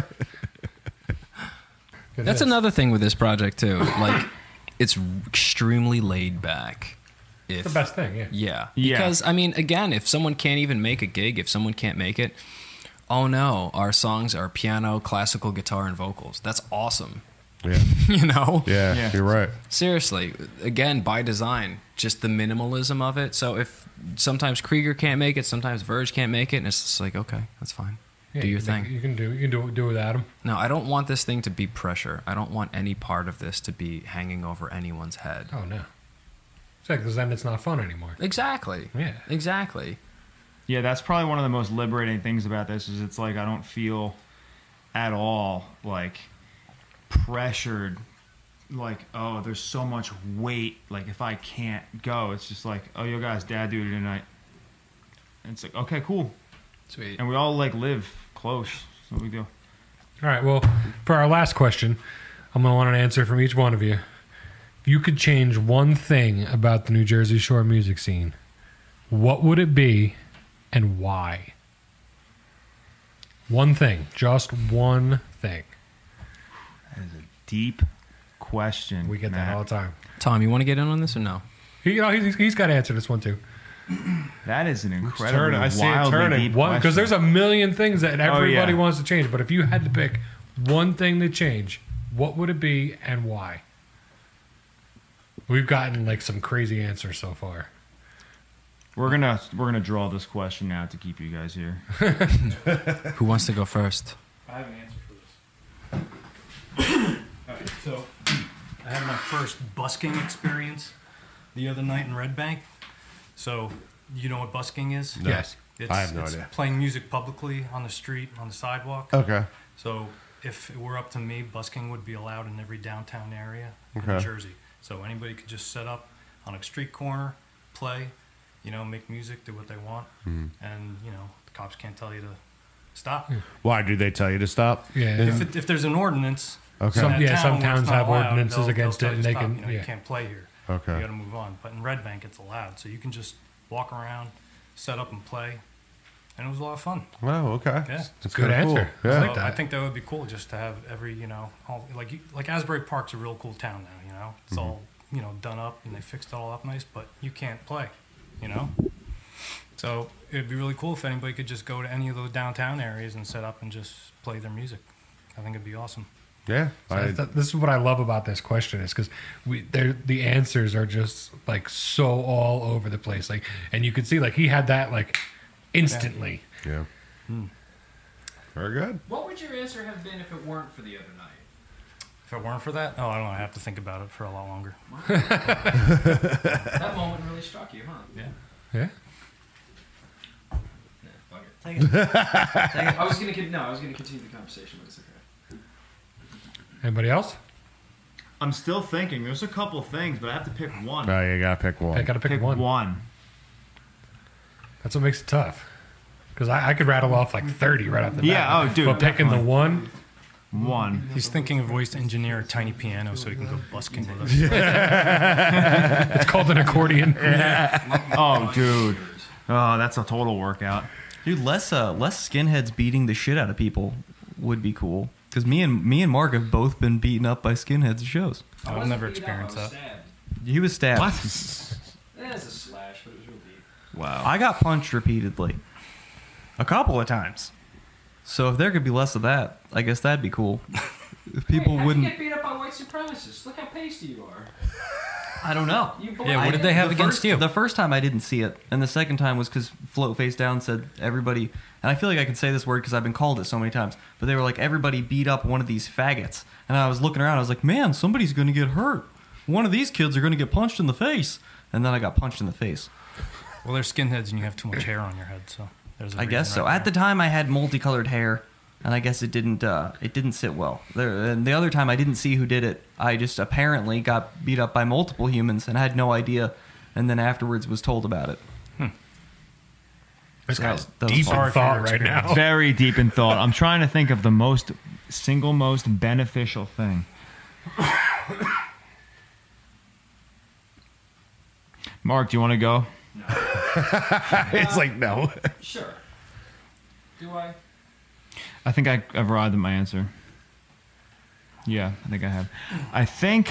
[2.17, 3.79] That's another thing with this project too.
[3.79, 4.27] Like,
[4.79, 6.97] it's extremely laid back.
[7.49, 8.17] If the best thing.
[8.17, 8.27] Yeah.
[8.33, 8.69] Yeah.
[8.75, 8.99] Yeah.
[8.99, 12.19] Because, I mean, again, if someone can't even make a gig, if someone can't make
[12.19, 12.33] it,
[13.09, 16.41] oh no, our songs are piano, classical guitar, and vocals.
[16.41, 17.23] That's awesome.
[17.65, 17.79] Yeah.
[18.09, 18.65] you know?
[18.67, 19.11] Yeah, Yeah.
[19.13, 19.49] you're right.
[19.69, 20.35] Seriously.
[20.63, 23.35] Again, by design, just the minimalism of it.
[23.35, 27.01] So if sometimes Krieger can't make it, sometimes Verge can't make it, and it's just
[27.01, 27.99] like, okay, that's fine.
[28.35, 28.93] Yeah, do you your can- thing.
[28.93, 29.33] You can do.
[29.33, 30.25] You can do do it without him.
[30.45, 32.23] No, I don't want this thing to be pressure.
[32.27, 35.49] I don't want any part of this to be hanging over anyone's head.
[35.53, 35.83] Oh no.
[36.83, 38.17] Exactly, Because then it's not fun anymore.
[38.21, 38.91] Exactly.
[38.95, 39.13] Yeah.
[39.29, 39.99] Exactly.
[40.67, 43.45] Yeah, that's probably one of the most liberating things about this is it's like I
[43.47, 44.15] don't feel
[44.95, 46.19] at all like
[47.09, 47.99] pressured
[48.71, 53.05] like oh there's so much weight like if I can't go it's just like oh
[53.05, 54.23] yo guys dad duty tonight
[55.45, 56.31] and it's like okay cool
[56.89, 57.19] Sweet.
[57.19, 58.69] and we all like live close.
[59.09, 59.47] So we go.
[60.23, 60.43] All right.
[60.43, 60.63] Well,
[61.05, 61.97] for our last question,
[62.55, 63.99] I'm going to want an answer from each one of you.
[64.81, 68.35] If you could change one thing about the New Jersey Shore music scene,
[69.11, 70.15] what would it be
[70.73, 71.53] and why?
[73.49, 74.09] One thing.
[74.15, 75.65] Just one thing.
[76.97, 77.83] That is a deep
[78.39, 79.09] question.
[79.09, 79.95] We get that all the time.
[80.19, 81.43] Tom, you want to get in on this or no?
[81.85, 83.39] He, you know, he's, he's got to answer this one too.
[84.47, 85.61] That is an incredible, turning.
[85.61, 86.53] I see it turning.
[86.53, 88.79] because there's a million things that oh, everybody yeah.
[88.79, 90.21] wants to change, but if you had to pick
[90.65, 91.81] one thing to change,
[92.15, 93.63] what would it be and why?
[95.47, 97.69] We've gotten like some crazy answers so far.
[98.97, 101.83] We're gonna we're gonna draw this question out to keep you guys here.
[103.17, 104.17] Who wants to go first?
[104.49, 105.97] I have an answer for
[106.77, 107.19] this.
[107.49, 108.05] Alright, so
[108.85, 110.93] I had my first busking experience
[111.55, 112.61] the other night in Red Bank.
[113.39, 113.71] So
[114.17, 115.17] you know what busking is?
[115.17, 115.31] No.
[115.31, 115.57] Yes.
[115.79, 116.49] It's, I have no it's idea.
[116.51, 119.15] Playing music publicly on the street, on the sidewalk.
[119.15, 119.45] Okay.
[119.77, 120.09] So
[120.43, 124.03] if it were up to me, busking would be allowed in every downtown area in
[124.03, 124.15] Okay.
[124.15, 124.57] New Jersey.
[124.81, 126.09] So anybody could just set up
[126.47, 127.37] on a street corner,
[127.75, 128.09] play,
[128.65, 130.47] you know, make music, do what they want, Hmm.
[130.61, 132.35] and you know the cops can't tell you to
[132.95, 133.31] stop.
[133.63, 134.87] Why do they tell you to stop?
[134.97, 135.17] Yeah.
[135.29, 137.01] If, it, if there's an ordinance, Okay.
[137.01, 139.43] Some- yeah, town some towns have allowed, ordinances they'll- they'll against it, and they stop,
[139.43, 139.79] can- You, know, yeah.
[139.81, 140.48] you can't play here.
[140.69, 140.95] Okay.
[140.95, 141.59] You got to move on.
[141.63, 143.35] But in Red Bank, it's allowed, so you can just
[143.71, 144.31] walk around,
[144.75, 145.61] set up and play,
[146.37, 147.03] and it was a lot of fun.
[147.23, 147.71] Oh, okay.
[147.89, 148.05] Yeah.
[148.23, 148.79] That's Good kinda cool.
[148.79, 148.91] answer.
[149.05, 149.11] Yeah.
[149.11, 149.45] I like that.
[149.45, 152.21] I think that would be cool just to have every, you know, all, like you,
[152.35, 154.07] like Asbury Park's a real cool town now.
[154.07, 154.65] You know, it's Mm-hmm.
[154.69, 157.65] all you know done up and they fixed it all up nice, but you can't
[157.67, 157.89] play.
[158.43, 158.69] You know.
[159.77, 162.81] So it'd be really cool if anybody could just go to any of those downtown
[162.81, 164.81] areas and set up and just play their music.
[165.37, 166.07] I think it'd be awesome.
[166.49, 166.69] Yeah.
[166.89, 169.11] So I, I th- this is what I love about this question is because
[169.47, 173.29] we they're- the answers are just like so all over the place.
[173.31, 175.19] Like, and you could see like he had that like
[175.75, 176.43] instantly.
[176.67, 176.85] yeah.
[177.27, 177.45] Hmm.
[178.55, 178.99] Very good.
[179.09, 181.27] What would your answer have been if it weren't for the other night?
[182.27, 183.31] If it weren't for that, oh, I don't know.
[183.31, 184.75] I have to think about it for a lot longer.
[185.07, 187.93] That moment really struck you, huh?
[188.17, 188.25] Yeah.
[188.75, 188.89] Yeah.
[190.53, 190.59] Nah,
[191.31, 192.99] fuck it.
[192.99, 195.09] I was gonna no, I was gonna continue the conversation, but it's okay.
[196.83, 197.37] Anybody else?
[198.41, 199.25] I'm still thinking.
[199.25, 201.11] There's a couple things, but I have to pick one.
[201.11, 201.99] Oh, you gotta pick one.
[201.99, 202.59] I got to pick, pick one.
[202.59, 203.03] one.
[204.83, 205.67] That's what makes it tough.
[206.33, 208.27] Because I, I could rattle off like thirty right off the bat.
[208.27, 208.71] Yeah, bat.
[208.71, 209.49] oh, dude, But picking the definitely.
[209.53, 209.91] one,
[210.53, 211.11] One.
[211.13, 214.23] He's thinking of ways to engineer a tiny piano so he can go busking with
[214.23, 214.31] us.
[216.15, 217.17] it's called an accordion.
[218.17, 218.97] Oh, dude.
[219.49, 220.85] Oh, that's a total workout.
[221.25, 223.95] Dude, less uh, less skinheads beating the shit out of people
[224.39, 225.11] would be cool.
[225.29, 228.45] Because me and me and Mark have both been beaten up by skinheads at shows.
[228.67, 230.05] I I've never beat up, experienced that.
[230.45, 231.01] He was stabbed.
[231.01, 231.07] Eh,
[232.35, 233.63] it's a slash, but it was real deep.
[233.95, 234.23] Wow.
[234.25, 235.57] I got punched repeatedly,
[236.59, 237.53] a couple of times.
[238.25, 240.61] So if there could be less of that, I guess that'd be cool.
[241.35, 242.05] If people hey, how'd wouldn't.
[242.05, 243.45] You get beat up by white supremacists.
[243.45, 244.47] Look how pasty you are.
[245.45, 245.93] I don't know.
[246.01, 247.37] Yeah, what did they have the against first, you?
[247.37, 250.37] The first time I didn't see it, and the second time was because Float Face
[250.37, 251.51] Down said everybody,
[251.83, 253.59] and I feel like I can say this word because I've been called it so
[253.59, 256.45] many times, but they were like, everybody beat up one of these faggots.
[256.69, 259.07] And I was looking around, I was like, man, somebody's going to get hurt.
[259.47, 261.39] One of these kids are going to get punched in the face.
[261.73, 262.89] And then I got punched in the face.
[263.65, 265.69] Well, they're skinheads and you have too much hair on your head, so
[265.99, 266.65] there's a I guess so.
[266.65, 268.43] right At the time, I had multicolored hair,
[268.85, 270.83] and I guess it didn't uh, it didn't sit well.
[270.95, 272.83] There, and the other time, I didn't see who did it.
[272.99, 276.53] I just apparently got beat up by multiple humans, and I had no idea.
[276.95, 278.39] And then afterwards, was told about it.
[280.49, 282.33] This So guy's deep in thought right now.
[282.35, 283.37] Very deep in thought.
[283.37, 284.73] I'm trying to think of the most
[285.11, 287.05] single most beneficial thing.
[292.03, 292.87] Mark, do you want to go?
[293.19, 294.47] No.
[294.53, 295.31] it's like no.
[295.61, 295.95] Sure.
[297.21, 297.55] Do I?
[298.69, 300.07] I think I, I've arrived at my answer.
[301.67, 302.51] Yeah, I think I have.
[302.93, 303.49] I think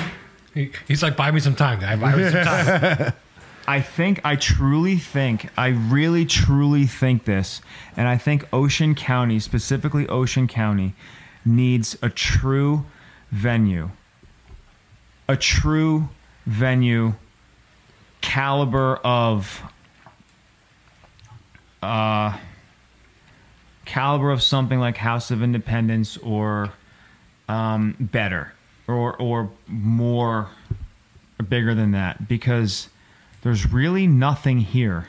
[0.53, 1.95] He, he's like, buy me some time, guy.
[1.95, 3.13] Buy me some time.
[3.67, 7.61] I think I truly think I really truly think this,
[7.97, 10.93] and I think Ocean County, specifically Ocean County,
[11.43, 12.85] needs a true
[13.31, 13.89] venue.
[15.27, 16.09] A true
[16.45, 17.15] venue
[18.21, 19.63] caliber of
[21.81, 22.37] uh
[23.87, 26.71] caliber of something like House of Independence or
[27.49, 28.53] um, better
[28.87, 30.49] or or more
[31.39, 32.89] or bigger than that because
[33.41, 35.07] there's really nothing here.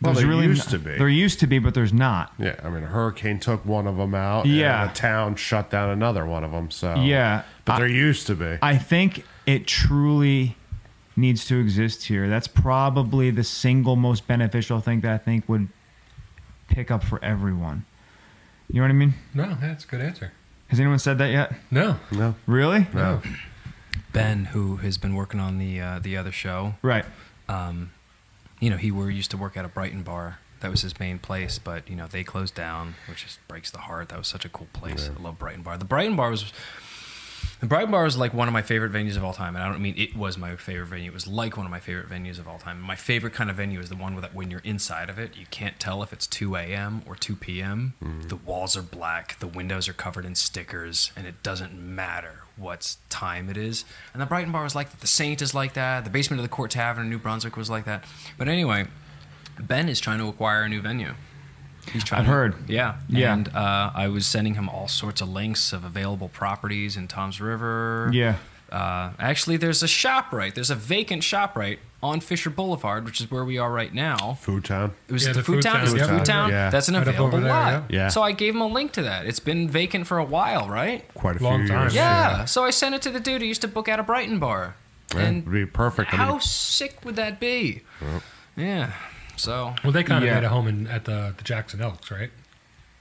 [0.00, 0.98] Well, There's there really used no- to be.
[0.98, 2.32] There used to be, but there's not.
[2.36, 4.46] Yeah, I mean, a hurricane took one of them out.
[4.46, 4.82] Yeah.
[4.82, 6.72] and the town shut down another one of them.
[6.72, 8.58] So Yeah, but I- there used to be.
[8.60, 10.56] I think it truly
[11.14, 12.28] needs to exist here.
[12.28, 15.68] That's probably the single most beneficial thing that I think would
[16.72, 17.84] pick up for everyone.
[18.68, 19.14] You know what I mean?
[19.34, 20.32] No, that's a good answer.
[20.68, 21.52] Has anyone said that yet?
[21.70, 21.96] No.
[22.10, 22.86] No, Really?
[22.94, 23.20] no.
[24.12, 27.04] Ben, who has been working on the uh, the other show, Right.
[27.48, 27.92] um,
[28.60, 30.38] you know, he were used to work at a Brighton bar.
[30.60, 33.78] That was his main place, but you know they closed down, which just breaks the
[33.78, 34.08] heart.
[34.10, 35.10] That was such a cool place.
[35.18, 35.76] I love Brighton Bar.
[35.78, 36.52] The Brighton Bar was
[37.62, 39.68] the Brighton Bar was like one of my favorite venues of all time, and I
[39.70, 41.12] don't mean it was my favorite venue.
[41.12, 42.80] It was like one of my favorite venues of all time.
[42.80, 45.46] My favorite kind of venue is the one that when you're inside of it, you
[45.52, 47.02] can't tell if it's 2 a.m.
[47.06, 47.94] or 2 p.m.
[48.02, 48.28] Mm.
[48.28, 52.96] The walls are black, the windows are covered in stickers, and it doesn't matter what
[53.08, 53.84] time it is.
[54.12, 55.00] And the Brighton Bar was like that.
[55.00, 56.02] The Saint is like that.
[56.02, 58.02] The basement of the Court Tavern in New Brunswick was like that.
[58.38, 58.86] But anyway,
[59.60, 61.14] Ben is trying to acquire a new venue.
[61.92, 62.54] He's trying I've to- heard.
[62.68, 62.96] Yeah.
[63.08, 63.32] Yeah.
[63.34, 67.40] And uh, I was sending him all sorts of links of available properties in Tom's
[67.40, 68.10] River.
[68.12, 68.36] Yeah.
[68.70, 70.54] Uh, actually, there's a shop right.
[70.54, 74.34] There's a vacant shop right on Fischer Boulevard, which is where we are right now.
[74.40, 74.92] Food Town.
[75.08, 75.74] It was Yeah, the, the food, Food town.
[75.74, 76.18] Town, Is it the yeah.
[76.18, 76.50] food town?
[76.50, 76.70] Yeah.
[76.70, 77.84] That's an Right available there, lot.
[77.90, 77.98] yeah.
[78.04, 78.08] Yeah.
[78.08, 79.26] So I gave him a link to that.
[79.26, 81.06] It's been vacant for a while, right?
[81.14, 81.82] Quite a Long few time.
[81.82, 81.94] years.
[81.94, 82.44] Yeah.
[82.46, 84.76] So I sent it to the dude who used to book out a Brighton bar.
[85.14, 86.14] Yeah, and it'd be perfect.
[86.14, 87.82] I how mean, sick would that be?
[88.56, 88.92] Yeah.
[89.42, 90.34] So Well, they kind of Yeah.
[90.36, 92.30] made a home in, at the, the Jackson Elks, right?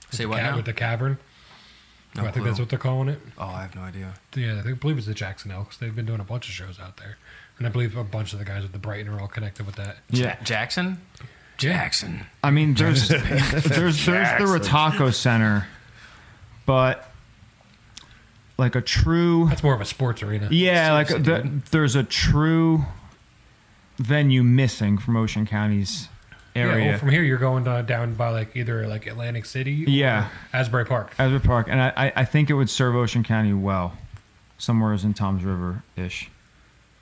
[0.09, 0.55] With say the what ca- now?
[0.55, 1.19] With the cavern.
[2.15, 2.45] No I think clue.
[2.45, 3.21] that's what they're calling it.
[3.37, 4.15] Oh, I have no idea.
[4.35, 5.77] Yeah, I think, I believe it's the Jackson Elks.
[5.77, 7.17] They've been doing a bunch of shows out there.
[7.59, 9.75] And I believe a bunch of the guys with the Brighton are all connected with
[9.75, 9.97] that.
[10.09, 10.35] Yeah.
[10.39, 10.99] Ja- Jackson.
[11.57, 12.25] Jackson.
[12.43, 15.67] I mean, there's there's there's the Ritacco Center,
[16.65, 17.07] but
[18.57, 20.47] like a true That's more of a sports arena.
[20.49, 22.85] yeah, like Seriously, the, there's a true
[23.99, 26.09] venue missing from Ocean County's
[26.55, 29.89] Yeah, well, from here you're going to, down by like either like Atlantic City or
[29.89, 30.27] Yeah.
[30.51, 31.13] Asbury Park.
[31.17, 33.97] Asbury Park, and I, I- I think it would serve Ocean County well,
[34.57, 36.29] somewhere in Tom's River ish.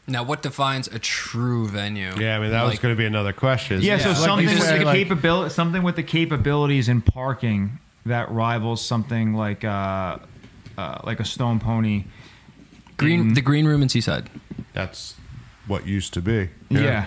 [0.08, 2.12] Now, what defines a true venue?
[2.18, 3.82] yeah, I mean that was Like, going to be another question.
[3.82, 7.78] Yeah, so Like something with said, the like- capability, something with the capabilities in parking
[8.06, 10.18] that rivals something like uh,
[10.78, 12.06] uh, like a Stone Pony.
[12.98, 14.30] Green, the green room in Seaside,
[14.74, 15.16] That's
[15.68, 16.50] what used to be.
[16.70, 17.06] yeah.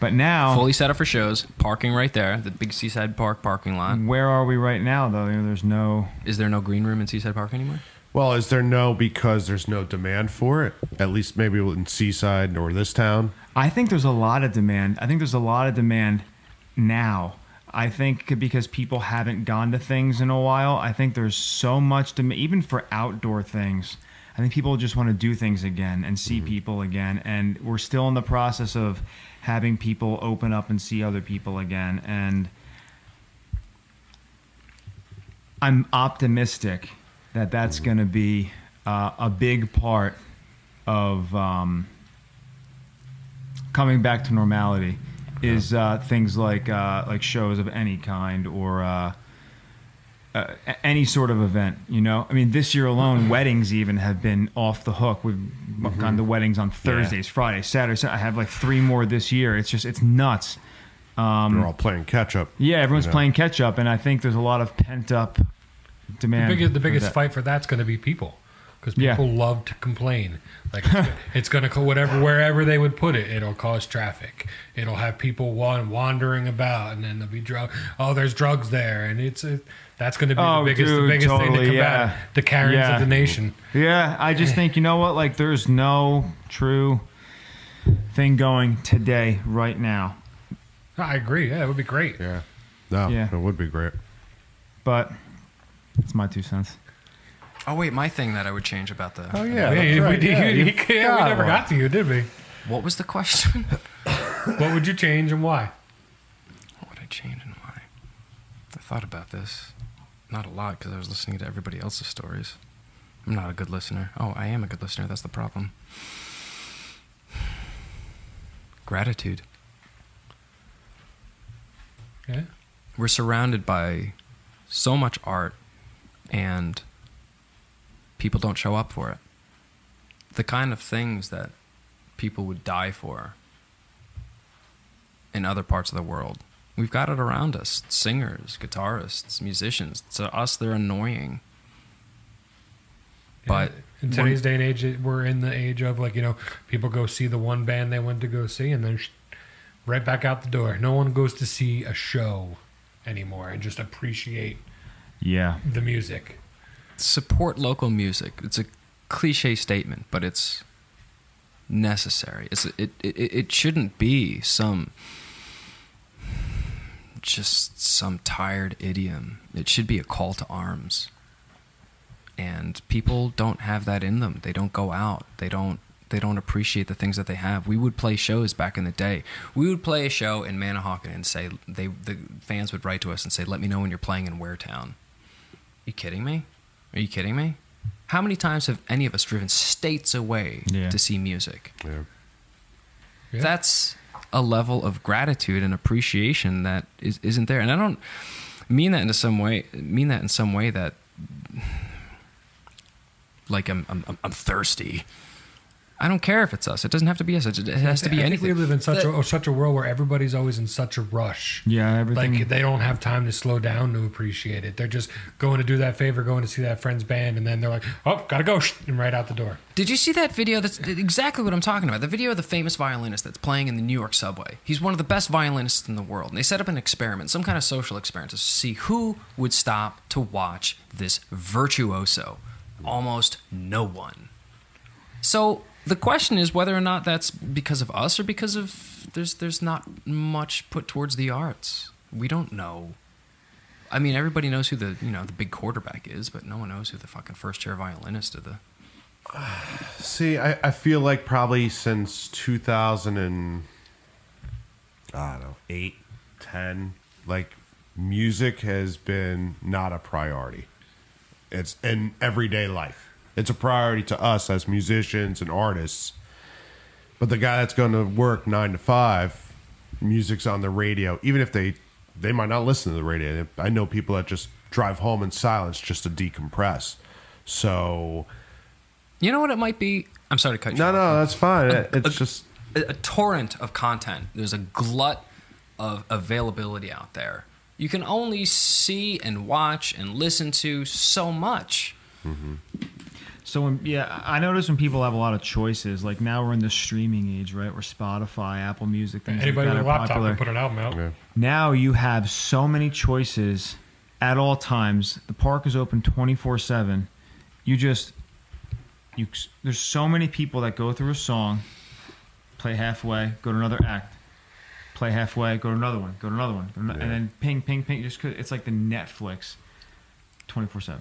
[0.00, 1.46] But now, fully set up for shows.
[1.58, 3.98] Parking right there, the big Seaside Park parking lot.
[3.98, 5.08] where are we right now?
[5.08, 6.08] Though there's no.
[6.24, 7.80] Is there no green room in Seaside Park anymore?
[8.12, 10.74] Well, is there no because there's no demand for it?
[10.98, 13.32] At least maybe in Seaside or this town.
[13.54, 14.98] I think there's a lot of demand.
[15.00, 16.22] I think there's a lot of demand
[16.76, 17.36] now.
[17.70, 20.76] I think because people haven't gone to things in a while.
[20.76, 23.98] I think there's so much demand, even for outdoor things.
[24.38, 27.20] I think people just want to do things again and see people again.
[27.24, 29.02] And we're still in the process of
[29.40, 32.00] having people open up and see other people again.
[32.06, 32.48] And
[35.60, 36.90] I'm optimistic
[37.34, 38.52] that that's going to be
[38.86, 40.14] uh, a big part
[40.86, 41.88] of um,
[43.72, 44.98] coming back to normality.
[45.42, 48.82] Is uh, things like uh, like shows of any kind or
[50.66, 51.78] uh, any sort of event.
[51.88, 55.22] You know, I mean, this year alone, weddings even have been off the hook.
[55.24, 55.38] We've
[55.98, 58.04] gone to weddings on Thursdays, Fridays, Saturdays.
[58.04, 59.56] I have like three more this year.
[59.56, 60.58] It's just it's nuts.
[61.16, 62.48] Um, They're all playing catch up.
[62.58, 63.12] Yeah, everyone's Yeah.
[63.12, 65.44] playing catch up, and I think there's a lot of pent up The
[66.20, 66.72] demand.
[66.74, 67.12] the biggest that.
[67.12, 68.38] fight for that's going to be people.
[68.80, 69.16] Because Yeah.
[69.16, 70.38] people love to complain.
[70.72, 70.84] Like
[71.34, 74.46] it's going to whatever wherever they would put it, it'll cause traffic.
[74.76, 77.70] It'll have people wandering about, and then there'll be drug.
[77.98, 79.58] Oh, there's drugs there, and it's a,
[79.98, 82.16] that's going to be Oh, the biggest dude, the biggest thing to combat yeah.
[82.34, 82.94] the Karens Yeah.
[82.94, 83.54] of the nation.
[83.74, 85.14] Yeah, I just think you know what?
[85.14, 87.00] Like, there's no true
[88.14, 90.16] thing going today, right now.
[90.96, 91.50] I agree.
[91.50, 92.16] Yeah, it would be great.
[92.20, 92.42] Yeah.
[92.90, 93.28] No, Yeah.
[93.32, 93.92] it would be great.
[94.84, 95.12] But
[95.98, 96.76] it's my two cents.
[97.66, 99.28] Oh wait, my thing that I would change about the.
[99.36, 100.20] Oh Yeah, yeah, we, right.
[100.20, 102.24] did- Yeah, you- you you- yeah, we never got to you, did we?
[102.66, 103.66] What was the question?
[104.46, 105.70] What would you change and why?
[106.78, 107.82] what would I change and why?
[108.74, 109.72] I thought about this,
[110.30, 112.54] not a lot because I was listening to everybody else's stories.
[113.26, 114.10] I'm not a good listener.
[114.18, 115.06] Oh, I am a good listener.
[115.06, 115.72] That's the problem.
[118.86, 119.42] Gratitude.
[122.28, 122.42] Yeah.
[122.96, 124.12] We're surrounded by
[124.68, 125.54] so much art,
[126.30, 126.82] and
[128.18, 129.18] people don't show up for it.
[130.34, 131.50] The kind of things that
[132.16, 133.34] people would die for
[135.32, 136.38] in other parts of the world.
[136.78, 140.02] We've got it around us singers, guitarists, musicians.
[140.14, 141.40] To us, they're annoying.
[143.46, 143.72] But
[144.02, 146.36] in today's day and age, we're in the age of like you know
[146.68, 148.98] people go see the one band they went to go see, and then
[149.86, 150.76] right back out the door.
[150.78, 152.56] No one goes to see a show
[153.06, 154.58] anymore and just appreciate
[155.20, 155.58] Yeah.
[155.64, 156.38] the music.
[156.98, 158.34] support local music.
[158.42, 158.64] It's a
[159.08, 160.62] cliche statement, but it's
[161.68, 162.48] necessary.
[162.50, 164.90] It's it it, it shouldn't be some
[167.28, 169.40] just some tired idiom.
[169.54, 171.08] It should be a call to arms.
[172.36, 174.40] And people don't have that in them.
[174.42, 175.26] They don't go out.
[175.38, 177.66] They don't they don't appreciate the things that they have.
[177.66, 179.24] We would play shows back in the day.
[179.54, 183.12] We would play a show in Manahawkin and say they the fans would write to
[183.12, 184.94] us and say, "Let me know when you're playing in Waretown."
[185.84, 186.44] you kidding me?
[186.94, 187.56] Are you kidding me?
[188.08, 190.90] How many times have any of us driven states away Yeah.
[190.90, 191.72] to see music?
[191.84, 192.04] Yeah.
[193.32, 193.42] Yeah.
[193.42, 193.96] That's
[194.32, 197.60] a level of gratitude and appreciation that is, isn't there.
[197.60, 197.98] And I don't
[198.68, 199.64] mean that in some way.
[199.72, 200.94] Mean that in some way that
[203.48, 205.04] like I'm I'm, I'm- I'm thirsty.
[206.00, 206.84] I don't care if it's us.
[206.84, 207.44] It doesn't have to be us.
[207.44, 209.52] It it has to be I think we live in such That- a such a
[209.52, 211.62] world where everybody's always in such a rush.
[211.66, 212.38] Yeah, everything.
[212.38, 214.76] Like they don't have time to slow down to appreciate it.
[214.76, 217.60] They're just going to do that favor, going to see that friend's band, and then
[217.60, 219.58] they're like, "Oh, gotta go," and right out the door.
[219.74, 220.60] Did you see that video?
[220.60, 222.00] That's exactly what I'm talking about.
[222.00, 224.58] The video of the famous violinist that's playing in the New York subway.
[224.62, 226.30] He's one of the best violinists in the world.
[226.30, 229.52] And they set up an experiment, some kind of social experiment, to see who would
[229.52, 232.38] stop to watch this virtuoso.
[232.84, 234.28] Almost no one.
[235.20, 239.34] So the question is whether or not that's because of us or because of there's
[239.34, 241.90] there's not much put towards the arts.
[242.12, 242.94] We don't know.
[243.90, 246.68] I mean, everybody knows who the you know the big quarterback is, but no one
[246.68, 248.58] knows who the fucking first chair violinist or the
[249.98, 253.64] See, I, I feel like probably since 2000 and
[255.14, 255.94] I don't know, 8,
[256.40, 256.94] 10,
[257.26, 257.54] like
[257.96, 260.66] music has been not a priority.
[261.50, 263.07] It's in everyday life.
[263.38, 266.12] It's a priority to us as musicians and artists.
[267.18, 269.52] But the guy that's going to work 9 to 5,
[270.00, 271.74] music's on the radio, even if they
[272.20, 273.46] they might not listen to the radio.
[273.56, 276.96] I know people that just drive home in silence just to decompress.
[277.44, 278.26] So,
[279.20, 280.06] You know what it might be?
[280.30, 280.94] I'm sorry to cut you no, off.
[280.94, 281.70] no, that's fine.
[281.70, 284.26] A- It's a- just a, a torrent of content.
[284.34, 285.24] There's a glut
[285.78, 287.44] of availability out there.
[287.76, 291.94] You can only see and watch and listen to so much.
[292.26, 292.54] Mm-hmm.
[293.48, 296.04] So when, yeah, I notice when people have a lot of choices.
[296.04, 297.72] Like now we're in the streaming age, right?
[297.72, 300.28] Where Spotify, Apple Music, things Anybody like with a laptop popular.
[300.30, 300.94] can put an album out.
[300.96, 301.10] yeah.
[301.34, 303.76] Now you have so many choices
[304.20, 305.18] at all times.
[305.28, 307.08] The park is open twenty four seven.
[307.64, 308.12] You just
[309.16, 309.26] you
[309.62, 311.60] there's so many people that go through a song,
[312.58, 314.14] play halfway, go to another act,
[314.94, 317.02] play halfway, go to another one, go to another one, go to ano- Yeah.
[317.02, 318.02] and then ping, ping, ping.
[318.02, 319.54] Just 'cause- it's like the Netflix,
[320.48, 321.00] twenty four seven.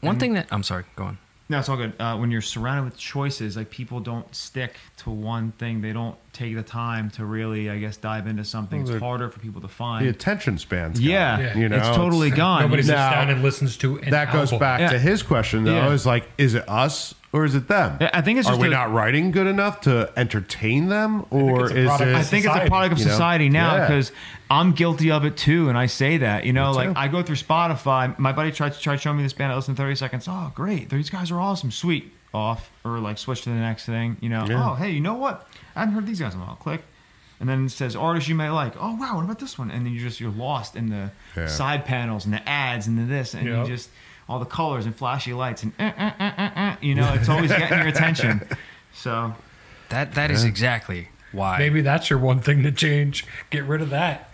[0.00, 1.18] One thing that I'm sorry, go on.
[1.50, 1.92] No, it's all good.
[1.98, 5.80] Uh, when you're surrounded with choices, like people don't stick to one thing.
[5.80, 8.84] They don't take the time to really, I guess, dive into something.
[8.84, 10.06] Well, It's harder for people to find.
[10.06, 11.58] the attention span's yeah, gone, Yeah.
[11.58, 12.62] you know, it's totally gone.
[12.62, 14.90] Nobody sits Now- down and listens to an that goes back Yeah.
[14.90, 15.74] to his question though.
[15.74, 15.90] Yeah.
[15.92, 17.96] Is like, is it us or is it them?
[18.00, 21.26] I- I think it's Are just we a- not writing good enough to entertain them,
[21.30, 21.86] or is it?
[21.88, 23.10] I think it's a product of you know?
[23.12, 23.86] society now Yeah.
[23.86, 24.12] because
[24.50, 26.44] I'm guilty of it too, and I say that.
[26.44, 26.96] You know, like.
[26.96, 28.18] I go through Spotify.
[28.18, 29.52] My buddy tried to try showing me this band.
[29.52, 30.26] I listened to 30 seconds.
[30.28, 30.90] Oh, great!
[30.90, 31.70] These guys are awesome.
[31.70, 32.12] Sweet.
[32.32, 34.16] Off or like switch to the next thing.
[34.20, 34.46] You know.
[34.48, 34.70] Yeah.
[34.70, 35.48] Oh, hey, you know what?
[35.74, 36.54] I haven't heard these guys in a while.
[36.54, 36.82] Click.
[37.40, 38.74] And then it says artists you may like.
[38.78, 39.70] Oh wow, what about this one?
[39.70, 41.46] And then you just you're lost in the Yeah.
[41.48, 43.66] side panels and the ads and the this and Yep.
[43.66, 43.88] you just
[44.30, 47.28] all the colors and flashy lights and uh, uh, uh, uh, uh, you know it's
[47.28, 48.40] always getting your attention.
[48.92, 49.34] So
[49.90, 51.58] That that is exactly why.
[51.58, 53.24] Maybe that's your one thing to change.
[53.50, 54.28] Get rid of that.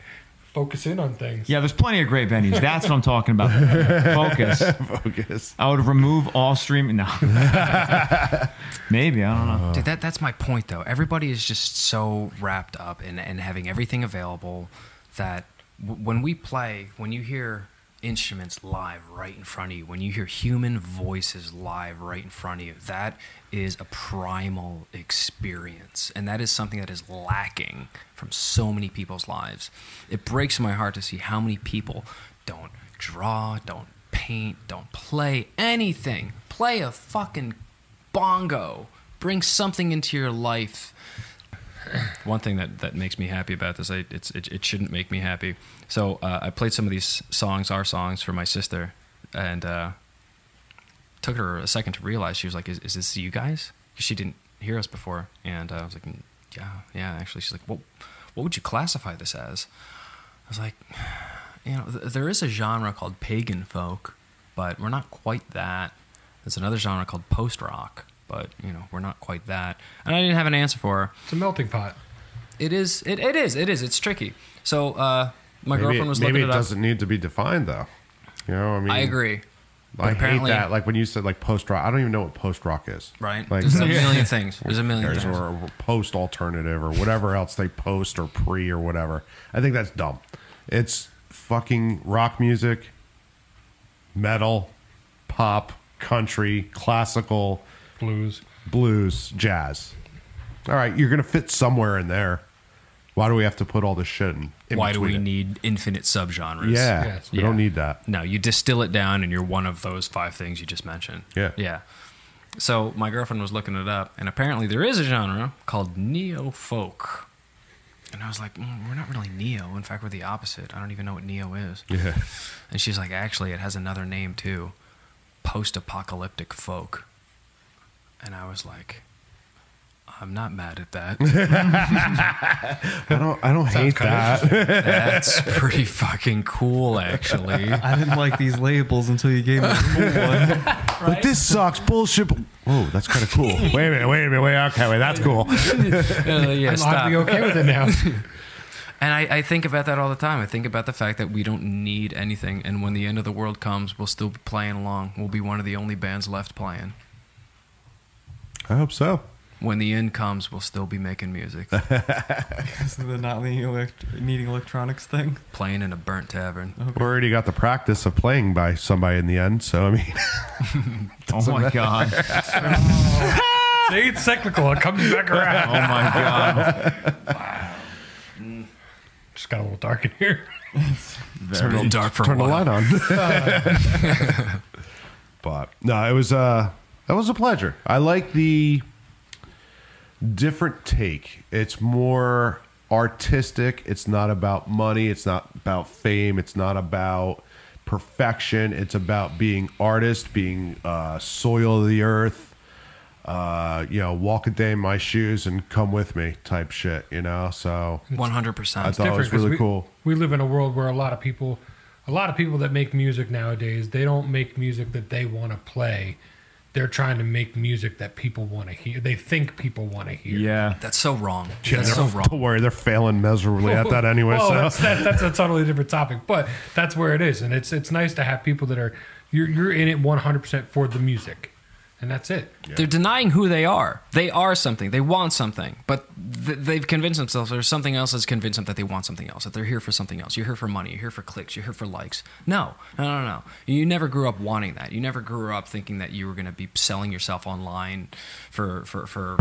[0.55, 1.49] Focus in on things.
[1.51, 2.59] yeah, there's plenty of great venues.
[2.61, 3.51] That's what I'm talking about.
[4.15, 4.63] Focus.
[5.03, 5.55] focus?
[5.59, 6.97] I would remove all streaming.
[6.97, 7.05] No,
[8.91, 9.73] maybe I don't know.
[9.75, 10.83] Dude, that that's my point though.
[10.83, 14.69] Everybody is just so wrapped up in and having everything available
[15.17, 15.45] that
[15.85, 17.69] w- when we play, when you hear
[18.07, 22.31] instruments live right in front of you, when you hear human voices live right in
[22.31, 23.19] front of you, that
[23.51, 29.27] is a primal experience, and that is something that is lacking from so many people's
[29.27, 29.71] lives.
[30.09, 32.05] It breaks my heart to see how many people
[32.47, 36.33] don't draw, don't paint, don't play anything.
[36.49, 37.55] Play a fucking
[38.13, 38.87] bongo.
[39.19, 40.95] Bring something into your life.
[42.25, 45.21] One thing that, that makes me happy about this, I, it, it shouldn't make me
[45.21, 45.57] happy.
[45.89, 48.95] So uh, I played some of these songs, our songs, for my sister,
[49.35, 49.91] and uh,
[51.23, 52.37] took her a second to realize.
[52.37, 55.71] She was like, "Is, is this you guys?" 'Cause she didn't hear us before, and
[55.73, 56.21] uh, I was like, "Mm,
[56.57, 57.79] "Yeah, yeah." Actually, she's like, "What,
[58.35, 59.67] what would you classify this as?"
[60.47, 60.75] I was like,
[61.65, 64.17] "You know, th- there is a genre called pagan folk,
[64.55, 65.93] but we're not quite that.
[66.45, 70.21] There's another genre called post rock, but you know, we're not quite that." And I
[70.21, 71.13] didn't have an answer for her.
[71.25, 71.97] It's a melting pot.
[72.59, 73.03] It is.
[73.03, 73.55] It, it is.
[73.57, 73.83] It is.
[73.83, 74.35] It's tricky.
[74.65, 75.31] So uh,
[75.65, 76.57] my maybe girlfriend was maybe looking it it up.
[76.57, 77.87] doesn't need to be defined though.
[78.49, 79.35] You know, I mean, I agree.
[79.37, 79.41] I
[79.95, 80.71] But hate apparently- that.
[80.71, 83.13] Like when you said like post rock, I don't even know what post rock is.
[83.21, 83.51] Right.
[83.51, 84.61] Like There's a million things.
[84.61, 85.25] There's a million things.
[85.25, 89.25] or post alternative or whatever else they post or pre or whatever.
[89.55, 90.19] I think that's dumb.
[90.69, 92.87] It's fucking rock music,
[94.15, 94.71] metal,
[95.29, 97.63] pop, country, classical,
[97.99, 98.43] Blues.
[98.67, 99.95] blues, jazz.
[100.69, 102.41] All right, you're gonna fit somewhere in there.
[103.15, 104.53] Why do we have to put all this shit in?
[104.69, 105.19] in Why do we it?
[105.21, 106.71] need infinite subgenres?
[106.71, 107.33] Yeah, Yes.
[107.33, 107.45] we Yeah.
[107.45, 108.07] don't need that.
[108.07, 111.23] No, you distill it down and you're one of those five things you just mentioned.
[111.35, 111.53] Yeah.
[111.57, 111.81] Yeah.
[112.59, 116.51] So my girlfriend was looking it up, and apparently there is a genre called neo
[116.51, 117.29] folk.
[118.13, 119.77] And I was like, mm, we're not really neo.
[119.77, 120.75] In fact, we're the opposite.
[120.77, 121.85] I don't even know what neo is.
[121.89, 122.15] Yeah,
[122.71, 124.73] And she's like, actually, it has another name too
[125.43, 127.06] post apocalyptic folk.
[128.25, 129.03] And I was like,
[130.21, 131.19] I'm not mad at that.
[133.11, 133.45] I don't.
[133.45, 134.49] I don't hate that.
[134.49, 137.71] That's pretty fucking cool, actually.
[137.71, 140.87] I didn't like these labels until you gave me the cool one.
[141.07, 141.79] Like this sucks.
[141.79, 142.31] Bullshit.
[142.65, 143.45] Whoa, that's kind of cool.
[143.49, 144.09] wait a minute.
[144.09, 144.41] Wait a minute.
[144.41, 144.57] Wait.
[144.69, 144.89] Okay.
[144.89, 144.99] Wait.
[144.99, 145.47] That's cool.
[145.47, 147.05] Uh, yeah, I'm stop.
[147.05, 147.87] oddly okay with it now.
[148.99, 150.41] And I, I think about that all the time.
[150.41, 153.25] I think about the fact that we don't need anything, and when the end of
[153.25, 155.13] the world comes, we'll still be playing along.
[155.19, 156.95] We'll be one of the only bands left playing.
[158.69, 159.21] I hope so.
[159.59, 164.05] When the end comes, we'll still be making music, Because of the not needing, elect-
[164.21, 165.39] needing electronics thing.
[165.53, 166.75] playing in a burnt tavern.
[166.95, 169.63] We already got the practice of playing by somebody in the end.
[169.63, 172.09] So I mean, Oh my god.
[173.89, 174.71] See, it's cyclical.
[174.73, 175.69] It comes back around.
[175.71, 177.15] Oh my god.
[177.27, 178.65] Wow.
[179.35, 180.41] Just got a little dark in here.
[180.75, 182.85] It's a real dark for turn a the light on.
[185.43, 186.71] but no, it was uh
[187.07, 187.75] that was a pleasure.
[187.87, 188.83] I like the
[190.35, 191.45] different take.
[191.51, 193.83] It's more artistic.
[193.87, 195.09] It's not about money.
[195.09, 196.39] It's not about fame.
[196.39, 197.43] It's not about
[197.85, 198.73] perfection.
[198.73, 202.55] It's about being artist, being uh, soil of the earth.
[203.25, 207.07] Uh, you know, walk a day in my shoes and come with me type shit.
[207.11, 208.87] You know, so One hundred percent.
[208.87, 209.09] I percent.
[209.09, 209.89] thought it was really we, cool.
[210.05, 211.59] We live in a world where a lot of people,
[212.07, 215.51] a lot of people that make music nowadays, they don't make music that they want
[215.51, 216.19] to play.
[216.77, 219.01] They're trying to make music that people want to hear.
[219.01, 220.39] They think people want to hear.
[220.39, 220.75] Yeah.
[220.79, 221.49] That's so wrong.
[221.65, 222.27] Yeah, That's so wrong.
[222.29, 224.37] Don't worry, they're failing miserably at that anyway.
[224.37, 224.55] Well, so.
[224.57, 227.91] that's, that, that's a totally different topic, but that's where it is, and it's it's
[227.91, 228.95] nice to have people that are
[229.31, 231.51] you're you're in it 100 percent for the music,
[232.01, 232.53] and that's it.
[232.77, 234.03] They're denying who they are.
[234.13, 234.91] They are something.
[234.91, 236.07] They want something, but
[236.45, 239.45] th- they've convinced themselves there's something else that's convinced them that they want something else.
[239.45, 240.37] That they're here for something else.
[240.37, 240.91] You're here for money.
[240.91, 241.57] You're here for clicks.
[241.57, 242.23] You're here for likes.
[242.47, 243.43] No, no, no, no.
[243.67, 244.93] You never grew up wanting that.
[244.93, 248.09] You never grew up thinking that you were going to be selling yourself online
[248.51, 249.39] for for for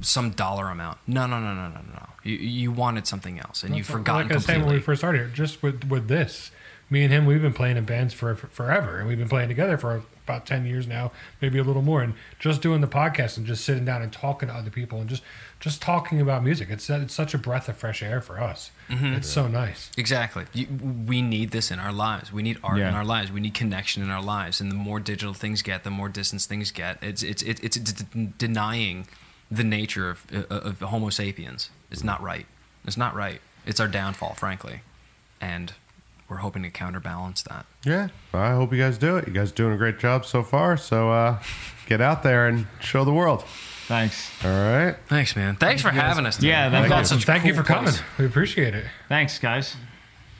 [0.00, 0.98] some dollar amount.
[1.06, 2.08] No, no, no, no, no, no.
[2.24, 3.98] You you wanted something else, and you forgot.
[3.98, 6.50] forgotten Like I was saying when we first started here, just with with this,
[6.90, 9.48] me and him, we've been playing in bands for, for forever, and we've been playing
[9.48, 13.36] together for about 10 years now, maybe a little more, and just doing the podcast
[13.36, 15.22] and just sitting down and talking to other people and just
[15.60, 16.68] just talking about music.
[16.70, 18.70] It's it's such a breath of fresh air for us.
[18.88, 19.14] Mm-hmm.
[19.14, 19.90] It's so nice.
[19.96, 20.46] Exactly.
[20.52, 20.66] You,
[21.06, 22.32] we need this in our lives.
[22.32, 23.30] We need art in our lives.
[23.30, 24.60] We need connection in our lives.
[24.60, 27.02] And the more digital things get, the more distance things get.
[27.02, 29.06] It's it's it's, it's d- denying
[29.50, 31.70] the nature of, of Homo sapiens.
[31.90, 32.46] It's not right.
[32.84, 33.40] It's not right.
[33.64, 34.80] It's our downfall, frankly,
[35.40, 35.72] and
[36.32, 37.66] we're hoping to counterbalance that.
[37.84, 39.26] Yeah, I hope you guys do it.
[39.28, 40.78] You guys doing a great job so far.
[40.78, 41.42] So uh,
[41.86, 43.44] get out there and show the world.
[43.86, 44.30] Thanks.
[44.42, 44.96] All right.
[45.08, 45.56] Thanks, man.
[45.56, 46.36] Thanks for having us.
[46.36, 46.48] Today.
[46.48, 47.04] Yeah, We've thank you.
[47.04, 47.90] such Thank you cool for coming.
[47.92, 48.02] place.
[48.18, 48.86] We appreciate it.
[49.08, 49.76] Thanks, guys.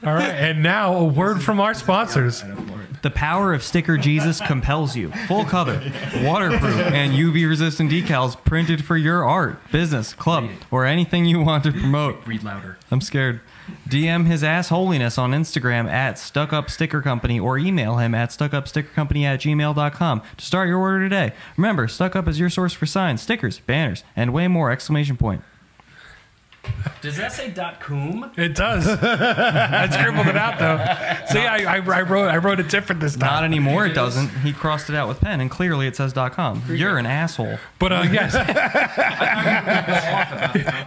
[0.05, 2.43] All right, and now a word from our sponsors.
[3.03, 5.11] The power of Sticker Jesus compels you.
[5.27, 5.83] Full cover,
[6.23, 11.65] waterproof, and UV resistant decals printed for your art, business, club, or anything you want
[11.65, 12.25] to promote.
[12.29, 12.79] Read louder.
[12.93, 13.41] I'm scared.
[13.89, 18.31] DM his ass holiness on Instagram at Stuck Up Sticker Company or email him at
[18.31, 21.33] stuckupstickercompany at gmail.com to start your order today.
[21.57, 24.71] Remember, Stuck Up is your source for signs, stickers, banners, and way more!
[24.71, 25.43] Exclamation point.
[27.01, 28.31] Does that say dot .com?
[28.37, 28.87] It does.
[28.87, 30.79] I scribbled it out though.
[31.33, 33.29] See, I, I, I wrote I wrote it different this time.
[33.29, 34.29] Not anymore, it doesn't.
[34.29, 36.63] He crossed it out with pen, and clearly it says dot .com.
[36.69, 37.59] You're an asshole.
[37.81, 38.35] But uh, yes,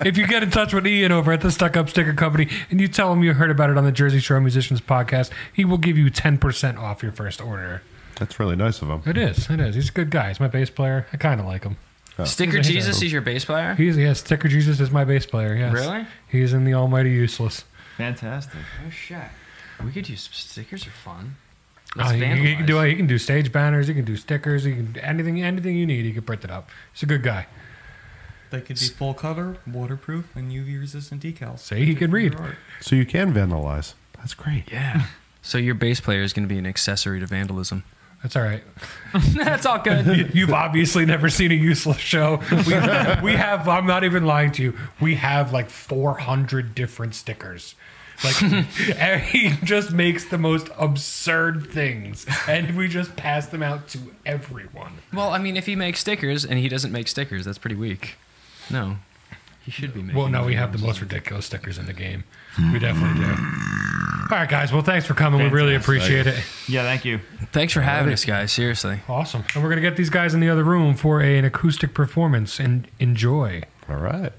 [0.05, 2.79] if you get in touch with Ian over at the Stuck Up Sticker Company and
[2.79, 5.77] you tell him you heard about it on the Jersey Shore Musicians podcast, he will
[5.77, 7.81] give you ten percent off your first order.
[8.15, 9.01] That's really nice of him.
[9.05, 9.49] It is.
[9.49, 9.75] It is.
[9.75, 10.29] He's a good guy.
[10.29, 11.05] He's my bass player.
[11.11, 11.75] I kind of like him.
[12.23, 13.75] Sticker He's a- Jesus is your bass player?
[13.75, 14.19] He's yes.
[14.19, 15.55] Sticker Jesus is my bass player.
[15.55, 15.73] Yes.
[15.73, 16.05] Really?
[16.29, 17.65] He's in the Almighty Useless.
[17.97, 18.59] Fantastic.
[18.85, 19.17] Oh shit.
[19.83, 21.35] We could use stickers are fun.
[21.97, 22.89] Uh, Let's he, he can do vandalize.
[22.89, 23.87] he can do stage banners.
[23.87, 24.63] He can do stickers.
[24.63, 26.05] He can anything anything you need.
[26.05, 26.69] He can print it up.
[26.93, 27.47] He's a good guy.
[28.51, 31.59] They could be full cover, waterproof, and UV resistant decals.
[31.59, 32.35] Say he can read.
[32.79, 33.93] So you can vandalize.
[34.17, 34.71] That's great.
[34.71, 35.07] Yeah.
[35.41, 37.83] So your bass player is going to be an accessory to vandalism.
[38.25, 38.63] That's all right.
[39.35, 40.33] That's all good.
[40.33, 42.41] You've obviously never seen a useless show.
[42.49, 42.57] We,
[43.23, 47.75] we have, I'm not even lying to you, we have like 400 different stickers.
[48.23, 48.41] Like,
[48.97, 53.99] and he just makes the most absurd things, and we just pass them out to
[54.25, 54.93] everyone.
[55.13, 58.15] Well, I mean, if he makes stickers and he doesn't make stickers, that's pretty weak.
[58.71, 58.95] No,
[59.63, 60.19] he should be making.
[60.19, 62.23] Well, no, we have the most ridiculous stickers in the game.
[62.57, 63.29] We definitely do.
[63.31, 64.71] All right, guys.
[64.73, 65.39] Well, thanks for coming.
[65.43, 66.43] We really appreciate it.
[66.67, 67.19] Yeah, thank you.
[67.51, 68.51] Thanks for having us, guys.
[68.51, 69.01] Seriously.
[69.07, 69.43] Awesome.
[69.53, 71.93] And we're going to get these guys in the other room for a- an acoustic
[71.93, 73.61] performance and enjoy.
[73.87, 74.33] All right.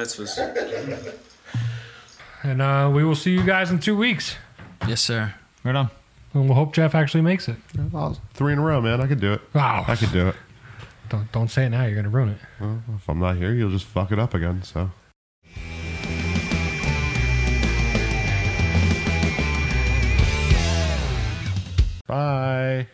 [0.00, 1.14] Mitzvahs.
[2.42, 4.36] And uh, we will see you guys in two weeks.
[4.88, 5.34] Yes, sir.
[5.62, 5.90] Right on.
[6.32, 7.56] And we'll hope Jeff actually makes it.
[8.32, 9.02] Three in a row, man.
[9.02, 9.42] I could do it.
[9.52, 9.84] Wow.
[9.86, 10.36] I could do it.
[11.10, 11.84] Don't don't say it now.
[11.84, 12.38] You're gonna ruin it.
[12.58, 14.62] Well, if I'm not here, you'll just fuck it up again.
[14.62, 14.90] So.
[22.06, 22.86] Bye.